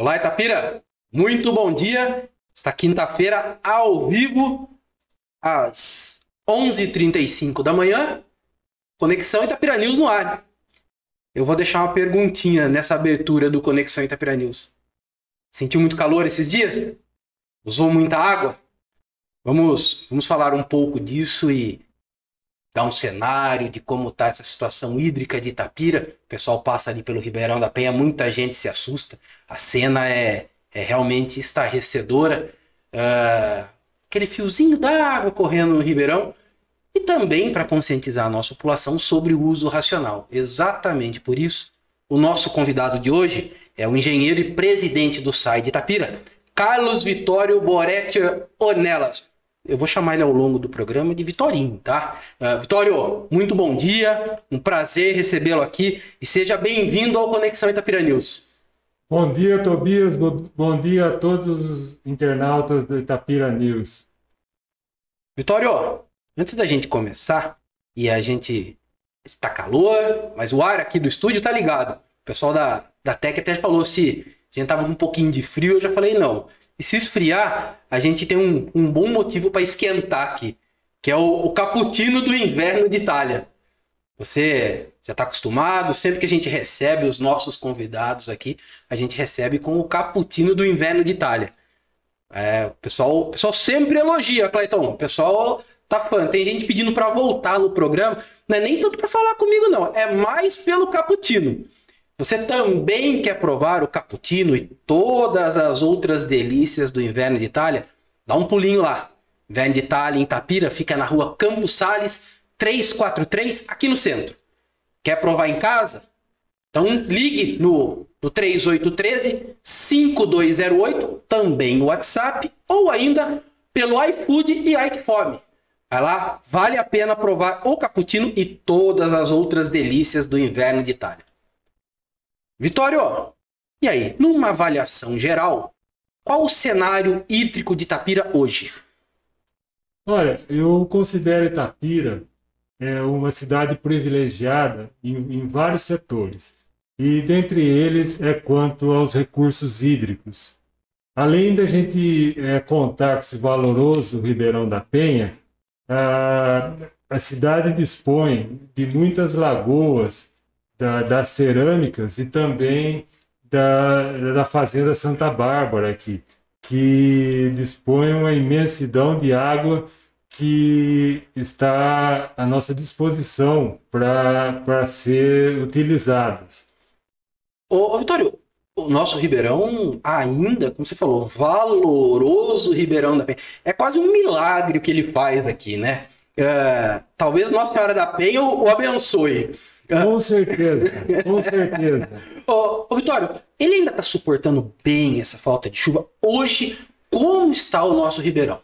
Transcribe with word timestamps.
Olá, 0.00 0.16
Itapira! 0.16 0.82
Muito 1.12 1.52
bom 1.52 1.74
dia! 1.74 2.26
Esta 2.56 2.72
quinta-feira, 2.72 3.60
ao 3.62 4.08
vivo, 4.08 4.80
às 5.42 6.22
11h35 6.48 7.62
da 7.62 7.74
manhã, 7.74 8.24
Conexão 8.98 9.44
Itapira 9.44 9.76
News 9.76 9.98
no 9.98 10.08
ar. 10.08 10.42
Eu 11.34 11.44
vou 11.44 11.54
deixar 11.54 11.82
uma 11.82 11.92
perguntinha 11.92 12.66
nessa 12.66 12.94
abertura 12.94 13.50
do 13.50 13.60
Conexão 13.60 14.02
Itapira 14.02 14.34
News. 14.34 14.72
Sentiu 15.50 15.82
muito 15.82 15.98
calor 15.98 16.24
esses 16.24 16.48
dias? 16.48 16.96
Usou 17.62 17.92
muita 17.92 18.16
água? 18.16 18.58
Vamos, 19.44 20.06
vamos 20.08 20.24
falar 20.24 20.54
um 20.54 20.62
pouco 20.62 20.98
disso 20.98 21.50
e 21.50 21.78
dar 22.72 22.84
um 22.84 22.92
cenário 22.92 23.68
de 23.68 23.80
como 23.80 24.10
está 24.10 24.26
essa 24.26 24.42
situação 24.42 24.98
hídrica 24.98 25.40
de 25.40 25.50
Itapira. 25.50 26.16
O 26.24 26.28
pessoal 26.28 26.62
passa 26.62 26.90
ali 26.90 27.02
pelo 27.02 27.20
Ribeirão 27.20 27.58
da 27.58 27.68
Penha, 27.68 27.92
muita 27.92 28.30
gente 28.30 28.56
se 28.56 28.68
assusta. 28.68 29.18
A 29.48 29.56
cena 29.56 30.08
é, 30.08 30.46
é 30.72 30.82
realmente 30.82 31.40
estarrecedora. 31.40 32.52
Uh, 32.94 33.66
aquele 34.08 34.26
fiozinho 34.26 34.78
d'água 34.78 35.30
correndo 35.30 35.74
no 35.74 35.80
Ribeirão. 35.80 36.34
E 36.94 37.00
também 37.00 37.52
para 37.52 37.64
conscientizar 37.64 38.26
a 38.26 38.30
nossa 38.30 38.54
população 38.54 38.98
sobre 38.98 39.32
o 39.32 39.40
uso 39.40 39.68
racional. 39.68 40.26
Exatamente 40.30 41.20
por 41.20 41.38
isso, 41.38 41.72
o 42.08 42.18
nosso 42.18 42.50
convidado 42.50 42.98
de 42.98 43.10
hoje 43.10 43.54
é 43.76 43.86
o 43.86 43.96
engenheiro 43.96 44.40
e 44.40 44.54
presidente 44.54 45.20
do 45.20 45.32
SAI 45.32 45.62
de 45.62 45.68
Itapira, 45.68 46.20
Carlos 46.52 47.04
Vitório 47.04 47.60
Boretti 47.60 48.18
Ornelas 48.58 49.29
eu 49.70 49.78
vou 49.78 49.86
chamar 49.86 50.14
ele 50.14 50.22
ao 50.24 50.32
longo 50.32 50.58
do 50.58 50.68
programa 50.68 51.14
de 51.14 51.22
Vitorinho, 51.22 51.78
tá? 51.78 52.20
Uh, 52.40 52.60
Vitório, 52.60 53.28
muito 53.30 53.54
bom 53.54 53.76
dia, 53.76 54.40
um 54.50 54.58
prazer 54.58 55.14
recebê-lo 55.14 55.62
aqui 55.62 56.02
e 56.20 56.26
seja 56.26 56.56
bem-vindo 56.56 57.16
ao 57.16 57.30
Conexão 57.30 57.70
Itapira 57.70 58.02
News. 58.02 58.48
Bom 59.08 59.32
dia, 59.32 59.62
Tobias, 59.62 60.16
bom 60.16 60.80
dia 60.80 61.08
a 61.08 61.16
todos 61.16 61.64
os 61.64 61.98
internautas 62.04 62.84
do 62.84 62.98
Itapira 62.98 63.50
News. 63.50 64.06
Vitório, 65.36 66.00
antes 66.36 66.54
da 66.54 66.66
gente 66.66 66.88
começar, 66.88 67.58
e 67.96 68.10
a 68.10 68.20
gente 68.20 68.76
está 69.24 69.48
calor, 69.48 70.32
mas 70.36 70.52
o 70.52 70.62
ar 70.62 70.80
aqui 70.80 70.98
do 70.98 71.08
estúdio 71.08 71.40
tá 71.40 71.52
ligado. 71.52 71.94
O 71.94 72.24
pessoal 72.24 72.52
da, 72.52 72.84
da 73.04 73.14
Tec 73.14 73.38
até 73.38 73.54
falou 73.54 73.84
se 73.84 74.24
a 74.26 74.58
gente 74.58 74.68
tava 74.68 74.84
com 74.84 74.90
um 74.90 74.94
pouquinho 74.94 75.30
de 75.30 75.42
frio, 75.42 75.74
eu 75.74 75.80
já 75.80 75.92
falei 75.92 76.14
não. 76.14 76.48
E 76.80 76.82
se 76.82 76.96
esfriar, 76.96 77.78
a 77.90 78.00
gente 78.00 78.24
tem 78.24 78.38
um, 78.38 78.70
um 78.74 78.90
bom 78.90 79.06
motivo 79.06 79.50
para 79.50 79.60
esquentar 79.60 80.28
aqui, 80.28 80.56
que 81.02 81.10
é 81.10 81.14
o, 81.14 81.44
o 81.44 81.52
cappuccino 81.52 82.22
do 82.22 82.34
inverno 82.34 82.88
de 82.88 82.96
Itália. 82.96 83.46
Você 84.16 84.88
já 85.02 85.12
está 85.12 85.24
acostumado, 85.24 85.92
sempre 85.92 86.20
que 86.20 86.24
a 86.24 86.28
gente 86.28 86.48
recebe 86.48 87.06
os 87.06 87.18
nossos 87.18 87.58
convidados 87.58 88.30
aqui, 88.30 88.56
a 88.88 88.96
gente 88.96 89.14
recebe 89.14 89.58
com 89.58 89.78
o 89.78 89.84
cappuccino 89.84 90.54
do 90.54 90.64
inverno 90.64 91.04
de 91.04 91.12
Itália. 91.12 91.52
É, 92.32 92.68
o, 92.68 92.70
pessoal, 92.70 93.20
o 93.20 93.30
pessoal 93.32 93.52
sempre 93.52 93.98
elogia, 93.98 94.48
Clayton. 94.48 94.86
O 94.86 94.96
pessoal 94.96 95.62
tá 95.86 96.00
fã. 96.00 96.28
Tem 96.28 96.46
gente 96.46 96.64
pedindo 96.64 96.94
para 96.94 97.10
voltar 97.10 97.58
no 97.58 97.72
programa. 97.72 98.24
Não 98.48 98.56
é 98.56 98.60
nem 98.60 98.80
tanto 98.80 98.96
para 98.96 99.06
falar 99.06 99.34
comigo, 99.34 99.68
não. 99.68 99.94
É 99.94 100.10
mais 100.14 100.56
pelo 100.56 100.86
cappuccino. 100.86 101.62
Você 102.20 102.36
também 102.36 103.22
quer 103.22 103.40
provar 103.40 103.82
o 103.82 103.88
cappuccino 103.88 104.54
e 104.54 104.60
todas 104.60 105.56
as 105.56 105.80
outras 105.80 106.26
delícias 106.26 106.90
do 106.90 107.00
inverno 107.00 107.38
de 107.38 107.46
Itália? 107.46 107.86
Dá 108.26 108.34
um 108.34 108.44
pulinho 108.44 108.82
lá. 108.82 109.10
Inverno 109.48 109.72
de 109.72 109.80
Itália 109.80 110.20
em 110.20 110.26
Tapira 110.26 110.68
fica 110.68 110.98
na 110.98 111.06
rua 111.06 111.34
Campos 111.34 111.72
Sales 111.72 112.28
343, 112.58 113.64
aqui 113.68 113.88
no 113.88 113.96
centro. 113.96 114.36
Quer 115.02 115.16
provar 115.16 115.48
em 115.48 115.58
casa? 115.58 116.02
Então 116.68 116.84
ligue 116.94 117.56
no, 117.58 118.06
no 118.22 118.28
3813 118.28 119.56
5208, 119.62 121.22
também 121.26 121.78
no 121.78 121.86
WhatsApp, 121.86 122.52
ou 122.68 122.90
ainda 122.90 123.42
pelo 123.72 123.96
iFood 124.04 124.52
e 124.52 124.74
iFome. 124.74 125.40
Vai 125.90 126.02
lá, 126.02 126.38
vale 126.50 126.76
a 126.76 126.84
pena 126.84 127.16
provar 127.16 127.66
o 127.66 127.78
cappuccino 127.78 128.30
e 128.36 128.44
todas 128.44 129.10
as 129.10 129.30
outras 129.30 129.70
delícias 129.70 130.28
do 130.28 130.38
inverno 130.38 130.82
de 130.82 130.90
Itália. 130.90 131.29
Vitório, 132.60 133.32
e 133.82 133.88
aí, 133.88 134.14
numa 134.18 134.50
avaliação 134.50 135.18
geral, 135.18 135.74
qual 136.22 136.44
o 136.44 136.48
cenário 136.50 137.24
hídrico 137.26 137.74
de 137.74 137.84
Itapira 137.84 138.30
hoje? 138.36 138.70
Olha, 140.06 140.38
eu 140.46 140.84
considero 140.84 141.46
Itapira 141.46 142.22
é, 142.78 143.00
uma 143.00 143.30
cidade 143.30 143.74
privilegiada 143.76 144.90
em, 145.02 145.14
em 145.14 145.48
vários 145.48 145.80
setores, 145.84 146.52
e 146.98 147.22
dentre 147.22 147.66
eles 147.66 148.20
é 148.20 148.34
quanto 148.34 148.92
aos 148.92 149.14
recursos 149.14 149.82
hídricos. 149.82 150.54
Além 151.16 151.54
da 151.54 151.64
gente 151.64 152.38
é, 152.38 152.60
contar 152.60 153.14
com 153.14 153.20
esse 153.20 153.38
valoroso 153.38 154.20
Ribeirão 154.20 154.68
da 154.68 154.82
Penha, 154.82 155.38
a, 155.88 156.74
a 157.08 157.18
cidade 157.18 157.72
dispõe 157.72 158.60
de 158.74 158.86
muitas 158.86 159.32
lagoas 159.32 160.29
da, 160.80 161.02
das 161.02 161.28
cerâmicas 161.28 162.16
e 162.16 162.24
também 162.24 163.06
da, 163.44 164.12
da 164.32 164.44
Fazenda 164.46 164.94
Santa 164.94 165.30
Bárbara 165.30 165.90
aqui, 165.90 166.24
que 166.62 167.52
dispõe 167.54 168.14
uma 168.14 168.32
imensidão 168.32 169.18
de 169.18 169.34
água 169.34 169.86
que 170.30 171.24
está 171.36 172.32
à 172.34 172.46
nossa 172.46 172.74
disposição 172.74 173.78
para 173.90 174.86
ser 174.86 175.58
utilizadas. 175.58 176.66
Ô, 177.68 177.94
ô, 177.94 177.98
Vitório, 177.98 178.38
o 178.74 178.88
nosso 178.88 179.18
Ribeirão 179.18 180.00
ainda, 180.02 180.70
como 180.70 180.86
você 180.86 180.94
falou, 180.94 181.26
valoroso 181.26 182.72
Ribeirão 182.72 183.18
da 183.18 183.24
Penha. 183.24 183.38
É 183.64 183.72
quase 183.72 183.98
um 183.98 184.10
milagre 184.10 184.78
o 184.78 184.80
que 184.80 184.90
ele 184.90 185.12
faz 185.12 185.46
aqui, 185.46 185.76
né? 185.76 186.06
É, 186.36 187.02
talvez 187.18 187.50
Nossa 187.50 187.74
Senhora 187.74 187.92
da 187.92 188.06
Penha 188.06 188.42
o, 188.42 188.64
o 188.64 188.68
abençoe. 188.68 189.54
Com 189.90 190.20
certeza, 190.20 190.90
com 191.24 191.42
certeza. 191.42 192.08
ô, 192.46 192.86
ô, 192.88 192.96
Vitório, 192.96 193.28
ele 193.58 193.74
ainda 193.74 193.90
está 193.90 194.02
suportando 194.02 194.72
bem 194.84 195.20
essa 195.20 195.36
falta 195.36 195.68
de 195.68 195.78
chuva. 195.78 196.06
Hoje, 196.22 196.78
como 197.10 197.52
está 197.52 197.82
o 197.84 197.94
nosso 197.94 198.20
Ribeirão? 198.20 198.60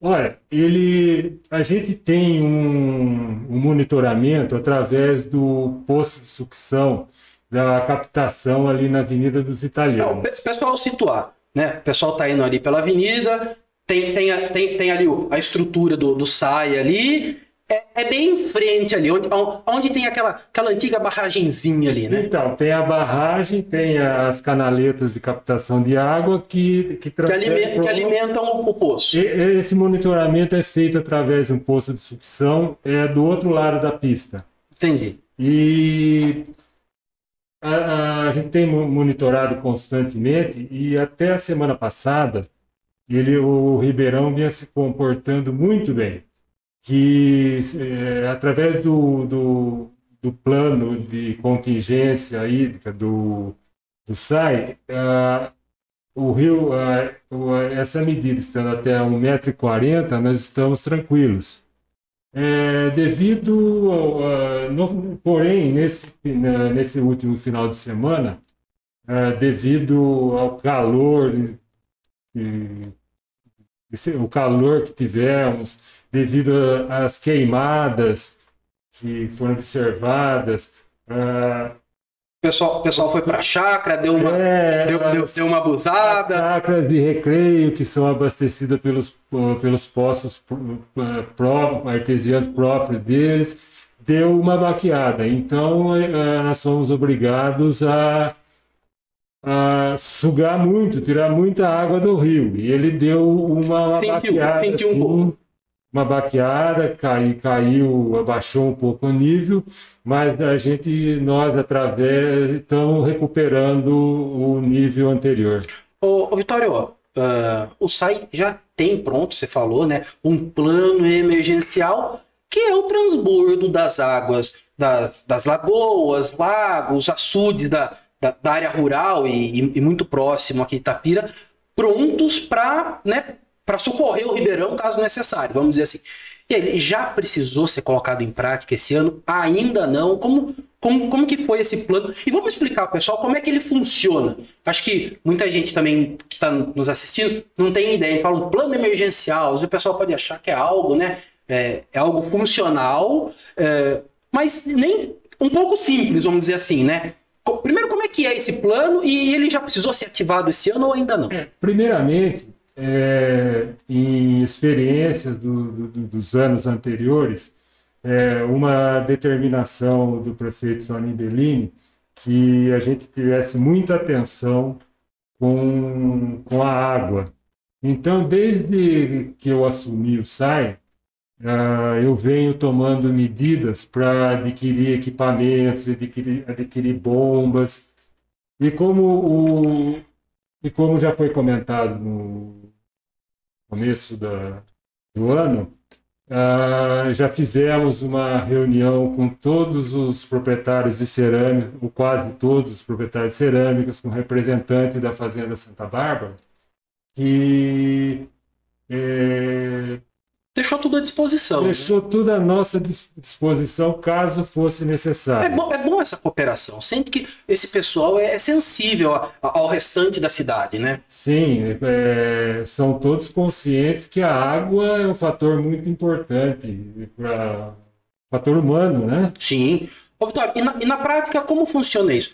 Olha, 0.00 0.38
ele, 0.50 1.40
a 1.50 1.62
gente 1.62 1.92
tem 1.94 2.40
um, 2.40 3.46
um 3.50 3.58
monitoramento 3.58 4.54
através 4.54 5.26
do 5.26 5.82
posto 5.86 6.20
de 6.20 6.26
sucção 6.26 7.08
da 7.50 7.80
captação 7.80 8.68
ali 8.68 8.88
na 8.88 9.00
Avenida 9.00 9.42
dos 9.42 9.64
Italianos. 9.64 10.16
Não, 10.16 10.22
pessoal 10.22 10.76
situar, 10.76 11.34
né? 11.54 11.78
O 11.78 11.82
pessoal 11.82 12.12
está 12.12 12.28
indo 12.28 12.44
ali 12.44 12.60
pela 12.60 12.78
avenida, 12.78 13.56
tem, 13.86 14.12
tem, 14.14 14.48
tem, 14.48 14.76
tem 14.76 14.90
ali 14.92 15.06
a 15.30 15.38
estrutura 15.38 15.96
do, 15.96 16.14
do 16.14 16.26
SAI 16.26 16.78
ali, 16.78 17.40
é, 17.70 17.84
é, 17.94 18.08
bem 18.08 18.32
em 18.32 18.36
frente 18.38 18.96
ali, 18.96 19.10
onde, 19.10 19.28
onde 19.66 19.90
tem 19.90 20.06
aquela, 20.06 20.30
aquela 20.30 20.70
antiga 20.70 20.98
barragenzinha 20.98 21.90
ali, 21.90 22.08
né? 22.08 22.22
Então, 22.24 22.56
tem 22.56 22.72
a 22.72 22.82
barragem, 22.82 23.60
tem 23.60 23.98
as 23.98 24.40
canaletas 24.40 25.12
de 25.12 25.20
captação 25.20 25.82
de 25.82 25.94
água 25.94 26.40
que 26.40 26.96
que, 26.96 27.10
que, 27.10 27.20
aliment, 27.20 27.82
que 27.82 27.88
alimentam 27.88 28.42
o 28.42 28.72
poço. 28.72 29.18
E, 29.18 29.58
esse 29.58 29.74
monitoramento 29.74 30.56
é 30.56 30.62
feito 30.62 30.96
através 30.96 31.48
de 31.48 31.52
um 31.52 31.58
poço 31.58 31.92
de 31.92 32.00
sucção 32.00 32.78
é, 32.82 33.06
do 33.06 33.22
outro 33.22 33.50
lado 33.50 33.82
da 33.82 33.92
pista. 33.92 34.46
Entendi. 34.74 35.18
E 35.38 36.46
a, 37.62 37.74
a, 37.74 38.28
a 38.28 38.32
gente 38.32 38.48
tem 38.48 38.66
monitorado 38.66 39.56
constantemente 39.56 40.66
e 40.70 40.96
até 40.96 41.32
a 41.32 41.38
semana 41.38 41.74
passada 41.74 42.48
ele, 43.06 43.36
o 43.36 43.76
Ribeirão 43.76 44.34
vinha 44.34 44.50
se 44.50 44.66
comportando 44.66 45.52
muito 45.52 45.92
bem 45.92 46.22
que 46.82 47.60
é, 47.76 48.28
através 48.28 48.82
do, 48.82 49.26
do, 49.26 49.90
do, 50.22 50.32
plano 50.32 50.98
de 51.00 51.34
contingência 51.34 52.46
hídrica 52.48 52.92
do, 52.92 53.54
do 54.06 54.14
SAI, 54.14 54.78
uh, 54.88 55.52
o 56.14 56.32
rio, 56.32 56.70
uh, 56.70 57.56
essa 57.72 58.02
medida 58.02 58.40
estando 58.40 58.70
até 58.70 58.98
1,40m, 58.98 60.20
nós 60.20 60.40
estamos 60.40 60.82
tranquilos. 60.82 61.62
É, 62.32 62.90
devido, 62.90 63.90
uh, 63.90 64.72
no, 64.72 65.16
porém, 65.18 65.72
nesse, 65.72 66.12
nesse 66.24 67.00
último 67.00 67.36
final 67.36 67.68
de 67.68 67.76
semana, 67.76 68.40
devido 69.40 70.36
ao 70.38 70.58
calor, 70.58 71.32
o 74.18 74.28
calor 74.28 74.82
que 74.82 74.92
tivemos, 74.92 75.78
devido 76.10 76.52
às 76.88 77.18
queimadas 77.18 78.36
que 78.92 79.28
foram 79.28 79.52
observadas. 79.54 80.72
O 81.06 82.40
pessoal, 82.40 82.78
o 82.78 82.82
pessoal 82.82 83.10
foi 83.10 83.22
para 83.22 83.38
a 83.38 83.42
chácara, 83.42 83.96
deu 83.96 84.14
uma, 84.14 84.30
é, 84.30 84.86
deu, 84.86 84.98
deu, 84.98 85.26
deu, 85.26 85.46
uma 85.46 85.58
abusada. 85.58 86.36
Chácaras 86.36 86.86
de 86.86 87.00
recreio 87.00 87.72
que 87.72 87.84
são 87.84 88.06
abastecidas 88.06 88.78
pelos, 88.78 89.14
pelos 89.60 89.86
poços 89.86 90.40
pró, 91.36 91.82
artesianos 91.86 92.46
próprios 92.46 93.02
deles, 93.02 93.58
deu 94.00 94.38
uma 94.38 94.56
baqueada. 94.56 95.26
Então, 95.26 95.88
uh, 95.88 96.42
nós 96.44 96.58
somos 96.58 96.90
obrigados 96.90 97.82
a, 97.82 98.36
a 99.42 99.94
sugar 99.96 100.58
muito, 100.58 101.00
tirar 101.00 101.30
muita 101.30 101.68
água 101.68 102.00
do 102.00 102.16
rio. 102.16 102.56
E 102.56 102.70
ele 102.72 102.90
deu 102.90 103.28
uma, 103.28 103.86
uma 103.88 104.00
Sentiu, 104.00 104.34
baqueada, 104.34 104.64
sentiu 104.64 104.88
um 104.88 104.90
assim, 104.90 105.00
pouco. 105.00 105.38
uma 105.92 106.04
baqueada, 106.04 106.88
cai, 106.90 107.34
caiu, 107.34 108.18
abaixou 108.18 108.68
um 108.68 108.74
pouco 108.74 109.06
o 109.06 109.12
nível, 109.12 109.62
mas 110.04 110.40
a 110.40 110.56
gente, 110.58 111.16
nós, 111.20 111.56
através, 111.56 112.50
estamos 112.56 113.06
recuperando 113.06 113.94
o 113.94 114.60
nível 114.60 115.10
anterior. 115.10 115.64
Ô, 116.00 116.32
ô 116.32 116.36
Vitório, 116.36 116.72
ó, 116.72 116.90
ah, 117.16 117.68
o 117.80 117.88
SAI 117.88 118.28
já 118.32 118.58
tem 118.76 119.02
pronto, 119.02 119.34
você 119.34 119.46
falou, 119.46 119.86
né? 119.86 120.04
Um 120.22 120.50
plano 120.50 121.06
emergencial 121.06 122.20
que 122.50 122.60
é 122.60 122.74
o 122.74 122.84
transbordo 122.84 123.68
das 123.68 124.00
águas 124.00 124.54
das, 124.78 125.24
das 125.26 125.44
lagoas, 125.44 126.32
lagos, 126.32 127.08
açudes 127.10 127.68
da, 127.68 127.98
da, 128.20 128.36
da 128.42 128.52
área 128.52 128.70
rural 128.70 129.26
e, 129.26 129.60
e- 129.60 129.72
e 129.78 129.80
muito 129.80 130.04
próximo 130.04 130.62
aqui 130.62 130.76
de 130.76 130.80
Itapira, 130.80 131.32
prontos 131.76 132.40
para 132.40 133.00
né, 133.04 133.36
socorrer 133.78 134.26
o 134.26 134.34
Ribeirão 134.34 134.76
caso 134.76 135.00
necessário, 135.00 135.54
vamos 135.54 135.70
dizer 135.70 135.82
assim. 135.84 136.00
E 136.50 136.54
ele 136.54 136.78
já 136.78 137.04
precisou 137.04 137.68
ser 137.68 137.82
colocado 137.82 138.22
em 138.22 138.30
prática 138.30 138.74
esse 138.74 138.94
ano? 138.94 139.22
Ainda 139.26 139.86
não? 139.86 140.16
Como, 140.16 140.54
como, 140.80 141.10
como 141.10 141.26
que 141.26 141.36
foi 141.36 141.60
esse 141.60 141.78
plano? 141.84 142.14
E 142.26 142.30
vamos 142.30 142.54
explicar, 142.54 142.86
pessoal, 142.86 143.18
como 143.18 143.36
é 143.36 143.40
que 143.40 143.50
ele 143.50 143.60
funciona. 143.60 144.34
Acho 144.64 144.82
que 144.82 145.18
muita 145.22 145.50
gente 145.50 145.74
também 145.74 146.16
que 146.26 146.36
está 146.36 146.50
nos 146.50 146.88
assistindo 146.88 147.44
não 147.58 147.70
tem 147.70 147.94
ideia. 147.94 148.22
Fala 148.22 148.46
um 148.46 148.48
plano 148.48 148.74
emergencial, 148.74 149.56
o 149.56 149.68
pessoal 149.68 149.96
pode 149.98 150.14
achar 150.14 150.40
que 150.40 150.50
é 150.50 150.54
algo, 150.54 150.94
né? 150.96 151.18
É, 151.46 151.84
é 151.92 151.98
algo 151.98 152.22
funcional, 152.22 153.32
é, 153.56 154.02
mas 154.32 154.64
nem 154.66 155.16
um 155.40 155.48
pouco 155.50 155.76
simples, 155.76 156.24
vamos 156.24 156.40
dizer 156.40 156.54
assim, 156.54 156.82
né? 156.84 157.14
Primeiro, 157.56 157.88
como 157.88 158.02
é 158.02 158.08
que 158.08 158.26
é 158.26 158.36
esse 158.36 158.54
plano 158.60 159.02
e 159.02 159.34
ele 159.34 159.48
já 159.50 159.60
precisou 159.60 159.92
ser 159.92 160.06
ativado 160.06 160.50
esse 160.50 160.70
ano 160.70 160.86
ou 160.86 160.92
ainda 160.92 161.16
não? 161.16 161.28
Primeiramente, 161.60 162.48
é, 162.76 163.68
em 163.88 164.42
experiências 164.42 165.36
do- 165.36 165.64
do- 165.72 165.88
do- 165.88 166.06
dos 166.06 166.34
anos 166.34 166.66
anteriores, 166.66 167.54
é, 168.04 168.44
uma 168.44 169.00
determinação 169.00 170.22
do 170.22 170.34
prefeito 170.34 170.86
Toninho 170.86 171.16
Bellini 171.16 171.72
que 172.14 172.72
a 172.72 172.78
gente 172.78 173.06
tivesse 173.08 173.56
muita 173.58 173.94
atenção 173.96 174.78
com, 175.38 176.42
com 176.44 176.62
a 176.62 176.70
água. 176.72 177.24
Então, 177.82 178.26
desde 178.28 179.34
que 179.38 179.48
eu 179.50 179.64
assumi 179.64 180.18
o 180.18 180.24
SAI, 180.24 180.78
ah, 181.44 182.00
eu 182.02 182.16
venho 182.16 182.54
tomando 182.58 183.12
medidas 183.12 183.84
para 183.84 184.38
adquirir 184.38 184.94
equipamentos, 184.98 185.88
adquirir, 185.88 186.44
adquirir 186.50 186.94
bombas. 186.98 187.86
E 188.60 188.70
como, 188.70 189.02
o, 189.96 190.04
e 190.62 190.70
como 190.70 190.98
já 190.98 191.14
foi 191.14 191.30
comentado 191.32 191.98
no 191.98 192.72
começo 193.68 194.16
da, 194.16 194.62
do 195.14 195.30
ano, 195.32 195.72
ah, 196.30 197.12
já 197.12 197.28
fizemos 197.28 198.02
uma 198.02 198.38
reunião 198.38 199.14
com 199.16 199.28
todos 199.28 199.94
os 199.94 200.24
proprietários 200.24 200.98
de 200.98 201.06
cerâmica, 201.06 201.72
ou 201.80 201.90
quase 201.90 202.32
todos 202.34 202.72
os 202.72 202.82
proprietários 202.82 203.32
de 203.34 203.38
cerâmicas, 203.38 204.00
com 204.00 204.08
representante 204.10 205.00
da 205.00 205.12
Fazenda 205.12 205.56
Santa 205.56 205.86
Bárbara, 205.86 206.36
que 207.14 208.28
eh, 208.88 210.00
Deixou 210.58 210.78
tudo 210.78 210.96
à 210.96 211.00
disposição. 211.00 211.60
né? 211.60 211.66
deixou 211.66 212.00
tudo 212.00 212.32
à 212.32 212.38
nossa 212.40 212.80
dis- 212.80 213.04
disposição 213.16 213.92
caso 213.94 214.44
fosse 214.44 214.82
É 214.82 214.86
necessário. 214.86 215.54
bom, 215.54 215.72
é 215.72 215.78
bom 215.78 216.02
essa 216.02 216.16
cooperação. 216.16 216.80
Sente 216.80 217.10
que 217.10 217.28
esse 217.46 217.68
pessoal 217.68 218.18
é 218.18 218.38
sensível 218.38 219.14
a- 219.14 219.30
a- 219.42 219.58
ao 219.58 219.66
restante 219.68 220.18
da 220.18 220.28
cidade, 220.28 220.78
né? 220.78 221.00
Sim, 221.08 221.76
é, 221.82 222.64
são 222.66 222.98
todos 222.98 223.28
conscientes 223.28 224.06
que 224.06 224.20
a 224.20 224.34
água 224.34 224.84
é 225.02 225.06
um 225.06 225.14
fator 225.14 225.62
muito 225.62 225.88
importante 225.88 227.08
para 227.16 227.74
fator 228.30 228.56
humano, 228.56 229.06
né? 229.06 229.32
Sim. 229.38 229.88
Ô, 230.18 230.26
Vitório, 230.26 230.52
e 230.56 230.60
na, 230.62 230.74
e 230.80 230.84
na 230.84 230.96
prática, 230.96 231.40
como 231.40 231.64
funciona 231.66 232.12
isso? 232.12 232.32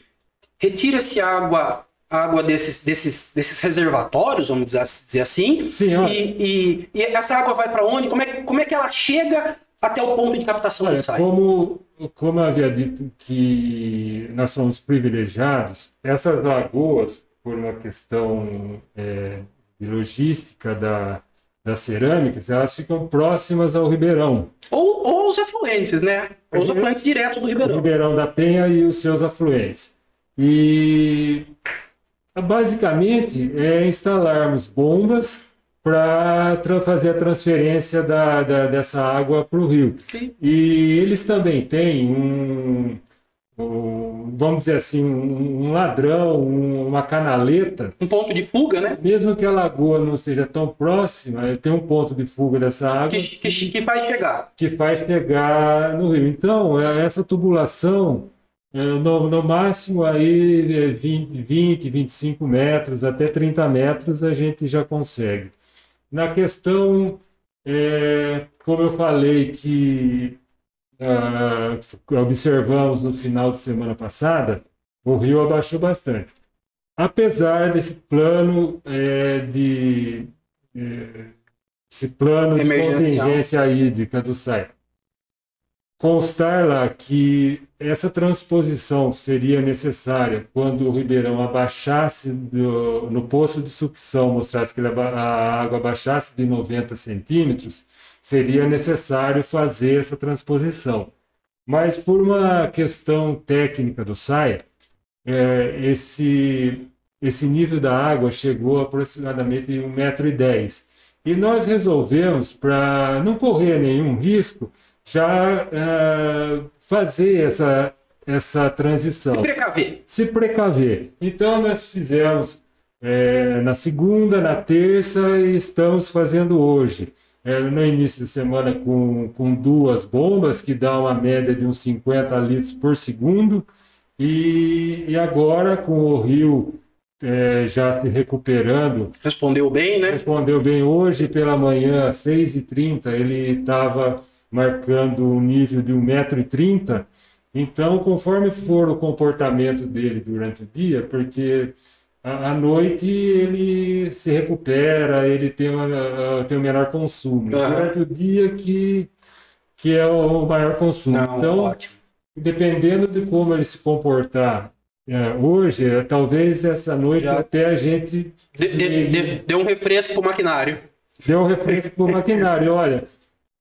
Retira-se 0.58 1.20
água, 1.20 1.84
água 2.14 2.42
desses, 2.42 2.84
desses, 2.84 3.32
desses 3.34 3.60
reservatórios, 3.60 4.48
vamos 4.48 4.66
dizer, 4.66 5.20
assim, 5.20 5.70
Sim, 5.70 6.04
e, 6.06 6.18
e- 6.84 6.90
e 6.94 7.02
essa 7.02 7.36
água 7.36 7.54
vai 7.54 7.70
para 7.70 7.84
onde? 7.86 8.08
Como 8.08 8.22
é, 8.22 8.42
como 8.42 8.60
é 8.60 8.64
que 8.64 8.74
ela 8.74 8.90
chega 8.90 9.56
até 9.80 10.02
o 10.02 10.14
ponto 10.14 10.38
de 10.38 10.44
captação 10.44 10.86
olha, 10.86 10.96
do 10.96 11.02
SAI? 11.02 11.18
como, 11.20 11.80
como 12.14 12.40
eu 12.40 12.44
havia 12.44 12.70
dito 12.70 13.10
que 13.18 14.28
nós 14.34 14.50
somos 14.50 14.80
privilegiados, 14.80 15.92
essas 16.02 16.42
lagoas, 16.42 17.22
por 17.42 17.54
uma 17.54 17.74
questão 17.74 18.80
é, 18.96 19.40
de 19.78 19.86
logística 19.86 20.74
da, 20.74 21.22
das 21.64 21.80
cerâmicas, 21.80 22.48
elas 22.48 22.74
ficam 22.74 23.06
próximas 23.06 23.76
ao 23.76 23.88
Ribeirão. 23.88 24.50
Ou, 24.70 25.06
ou 25.06 25.28
os 25.30 25.38
afluentes, 25.38 26.00
né? 26.02 26.30
Ou 26.50 26.62
os 26.62 26.68
Uhum. 26.68 26.76
afluentes 26.78 27.02
diretos 27.02 27.38
do 27.38 27.44
o 27.44 27.48
Ribeirão. 27.48 27.74
Ribeirão 27.76 28.14
da 28.14 28.26
Penha 28.26 28.66
e 28.68 28.84
os 28.84 28.96
seus 28.96 29.22
afluentes. 29.22 29.92
E 30.38 31.46
basicamente 32.42 33.52
é 33.56 33.86
instalarmos 33.86 34.66
bombas 34.66 35.42
para 35.82 36.80
fazer 36.84 37.10
a 37.10 37.14
transferência 37.14 38.02
da, 38.02 38.42
da- 38.42 38.66
dessa 38.66 39.02
água 39.02 39.44
para 39.44 39.58
o 39.60 39.66
rio. 39.68 39.94
Sim. 40.10 40.34
E 40.40 40.98
eles 40.98 41.22
também 41.22 41.60
têm 41.60 42.10
um, 42.10 42.98
um, 43.58 44.34
vamos 44.36 44.64
dizer 44.64 44.76
assim, 44.76 45.04
um, 45.04 45.66
um 45.66 45.72
ladrão, 45.72 46.40
um- 46.40 46.88
uma 46.88 47.02
canaleta. 47.02 47.92
Um 48.00 48.06
ponto 48.06 48.32
de 48.32 48.42
fuga, 48.42 48.80
né? 48.80 48.98
Mesmo 49.02 49.36
que 49.36 49.44
a 49.44 49.50
lagoa 49.50 49.98
não 49.98 50.14
esteja 50.14 50.46
tão 50.46 50.68
próxima, 50.68 51.56
tem 51.58 51.70
um 51.72 51.80
ponto 51.80 52.14
de 52.14 52.26
fuga 52.26 52.58
dessa 52.58 52.88
água 52.90 53.10
Que, 53.10 53.22
que, 53.22 53.70
que 53.70 53.82
faz 53.82 54.02
chegar. 54.06 54.52
que 54.56 54.70
faz 54.70 54.98
chegar 55.00 55.98
no 55.98 56.10
rio. 56.12 56.26
Então, 56.26 56.80
é, 56.80 57.04
essa 57.04 57.22
tubulação, 57.22 58.30
no, 58.74 59.30
no 59.30 59.42
máximo 59.42 60.04
aí 60.04 60.86
é 60.86 60.90
20, 60.90 61.42
20, 61.42 61.90
25 61.90 62.46
metros, 62.46 63.04
até 63.04 63.28
30 63.28 63.68
metros 63.68 64.22
a 64.22 64.34
gente 64.34 64.66
já 64.66 64.84
consegue. 64.84 65.50
Na 66.10 66.32
questão, 66.32 67.20
é, 67.64 68.46
como 68.64 68.82
eu 68.82 68.90
falei 68.90 69.52
que 69.52 70.38
ah, 71.00 71.78
observamos 72.20 73.02
no 73.02 73.12
final 73.12 73.52
de 73.52 73.60
semana 73.60 73.94
passada, 73.94 74.64
o 75.04 75.16
rio 75.16 75.40
abaixou 75.40 75.78
bastante. 75.78 76.34
Apesar 76.96 77.72
desse 77.72 77.94
plano 77.94 78.80
é, 78.84 79.40
de 79.40 80.28
é, 80.74 81.26
esse 81.90 82.08
plano 82.08 82.58
de 82.58 82.64
contingência 82.64 83.66
hídrica 83.68 84.20
do 84.20 84.34
SAI. 84.34 84.70
Constar 85.98 86.66
lá 86.66 86.88
que 86.88 87.62
essa 87.88 88.10
transposição 88.10 89.12
seria 89.12 89.60
necessária 89.60 90.48
quando 90.52 90.86
o 90.88 90.90
Ribeirão 90.90 91.42
abaixasse 91.42 92.30
do- 92.30 93.10
no 93.10 93.26
poço 93.28 93.62
de 93.62 93.70
sucção, 93.70 94.32
mostrasse 94.32 94.74
que 94.74 94.80
a 94.80 95.60
água 95.62 95.78
abaixasse 95.78 96.36
de 96.36 96.46
90 96.46 96.96
centímetros, 96.96 97.84
seria 98.22 98.66
necessário 98.66 99.44
fazer 99.44 100.00
essa 100.00 100.16
transposição. 100.16 101.12
Mas 101.66 101.96
por 101.96 102.20
uma 102.22 102.68
questão 102.68 103.34
técnica 103.34 104.04
do 104.04 104.14
SAI, 104.14 104.60
é, 105.24 105.78
esse, 105.82 106.88
esse 107.20 107.46
nível 107.46 107.80
da 107.80 107.96
água 107.96 108.30
chegou 108.30 108.78
a 108.80 108.82
aproximadamente 108.82 109.70
1,10m. 109.72 110.84
E 111.24 111.34
nós 111.34 111.66
resolvemos, 111.66 112.52
para 112.52 113.22
não 113.24 113.36
correr 113.38 113.78
nenhum 113.78 114.18
risco, 114.18 114.70
já 115.04 115.68
eh, 115.72 116.60
fazer 116.80 117.42
essa, 117.44 117.92
essa 118.26 118.64
Se 118.68 118.70
transição 118.76 119.42
precaver. 119.42 120.02
se 120.06 120.26
precaver. 120.26 121.10
Então, 121.20 121.60
nós 121.62 121.92
fizemos 121.92 122.62
eh, 123.02 123.60
na 123.62 123.74
segunda, 123.74 124.40
na 124.40 124.54
terça 124.56 125.20
e 125.40 125.56
estamos 125.56 126.08
fazendo 126.08 126.58
hoje. 126.60 127.12
Eh, 127.44 127.60
no 127.60 127.84
início 127.84 128.24
de 128.24 128.30
semana, 128.30 128.74
com, 128.74 129.28
com 129.36 129.54
duas 129.54 130.04
bombas, 130.06 130.62
que 130.62 130.72
dá 130.74 130.98
uma 130.98 131.12
média 131.14 131.54
de 131.54 131.66
uns 131.66 131.78
50 131.80 132.36
litros 132.38 132.72
por 132.72 132.96
segundo, 132.96 133.66
e, 134.18 135.04
e 135.08 135.18
agora, 135.18 135.76
com 135.76 135.92
o 135.92 136.20
rio 136.22 136.74
eh, 137.22 137.66
já 137.66 137.92
se 137.92 138.08
recuperando, 138.08 139.10
Respondeu 139.22 139.68
bem, 139.68 140.00
né? 140.00 140.10
respondeu 140.10 140.62
bem 140.62 140.82
hoje 140.82 141.28
pela 141.28 141.56
manhã, 141.56 142.06
às 142.08 142.16
6h30, 142.16 143.06
ele 143.12 143.60
estava 143.60 144.22
marcando 144.54 145.26
um 145.26 145.40
nível 145.40 145.82
de 145.82 145.92
1,30m. 145.92 147.04
Então, 147.52 147.98
conforme 147.98 148.50
for 148.50 148.88
o 148.88 148.96
comportamento 148.96 149.84
dele 149.86 150.20
durante 150.20 150.62
o 150.62 150.68
dia, 150.72 151.02
porque 151.02 151.72
à 152.22 152.54
noite 152.54 153.06
ele 153.06 154.10
se 154.12 154.30
recupera, 154.30 155.28
ele 155.28 155.50
tem, 155.50 155.70
uma, 155.70 156.44
tem 156.48 156.56
um 156.56 156.60
menor 156.60 156.86
consumo. 156.90 157.54
Aham. 157.54 157.74
Durante 157.74 157.98
o 158.00 158.06
dia 158.06 158.54
que, 158.54 159.08
que 159.76 159.96
é 159.96 160.06
o 160.06 160.46
maior 160.46 160.76
consumo. 160.76 161.16
Não, 161.18 161.38
então, 161.38 161.58
ótimo. 161.58 161.94
dependendo 162.36 163.06
de 163.08 163.26
como 163.26 163.54
ele 163.54 163.64
se 163.64 163.78
comportar 163.78 164.72
É, 165.06 165.34
hoje, 165.34 165.84
é, 165.86 166.02
talvez 166.02 166.64
essa 166.64 166.96
noite 166.96 167.24
Já. 167.24 167.38
até 167.38 167.66
a 167.66 167.74
gente 167.74 168.32
De- 168.56 168.68
de- 168.68 168.76
desligue- 168.78 169.22
de- 169.22 169.38
deu 169.46 169.58
um 169.58 169.62
refresco 169.64 170.14
pro 170.14 170.22
maquinário. 170.24 170.78
deu 171.26 171.40
um 171.40 171.46
refresco 171.46 171.94
para 171.94 172.04
o 172.04 172.10
maquinário. 172.10 172.72
Olha, 172.72 173.04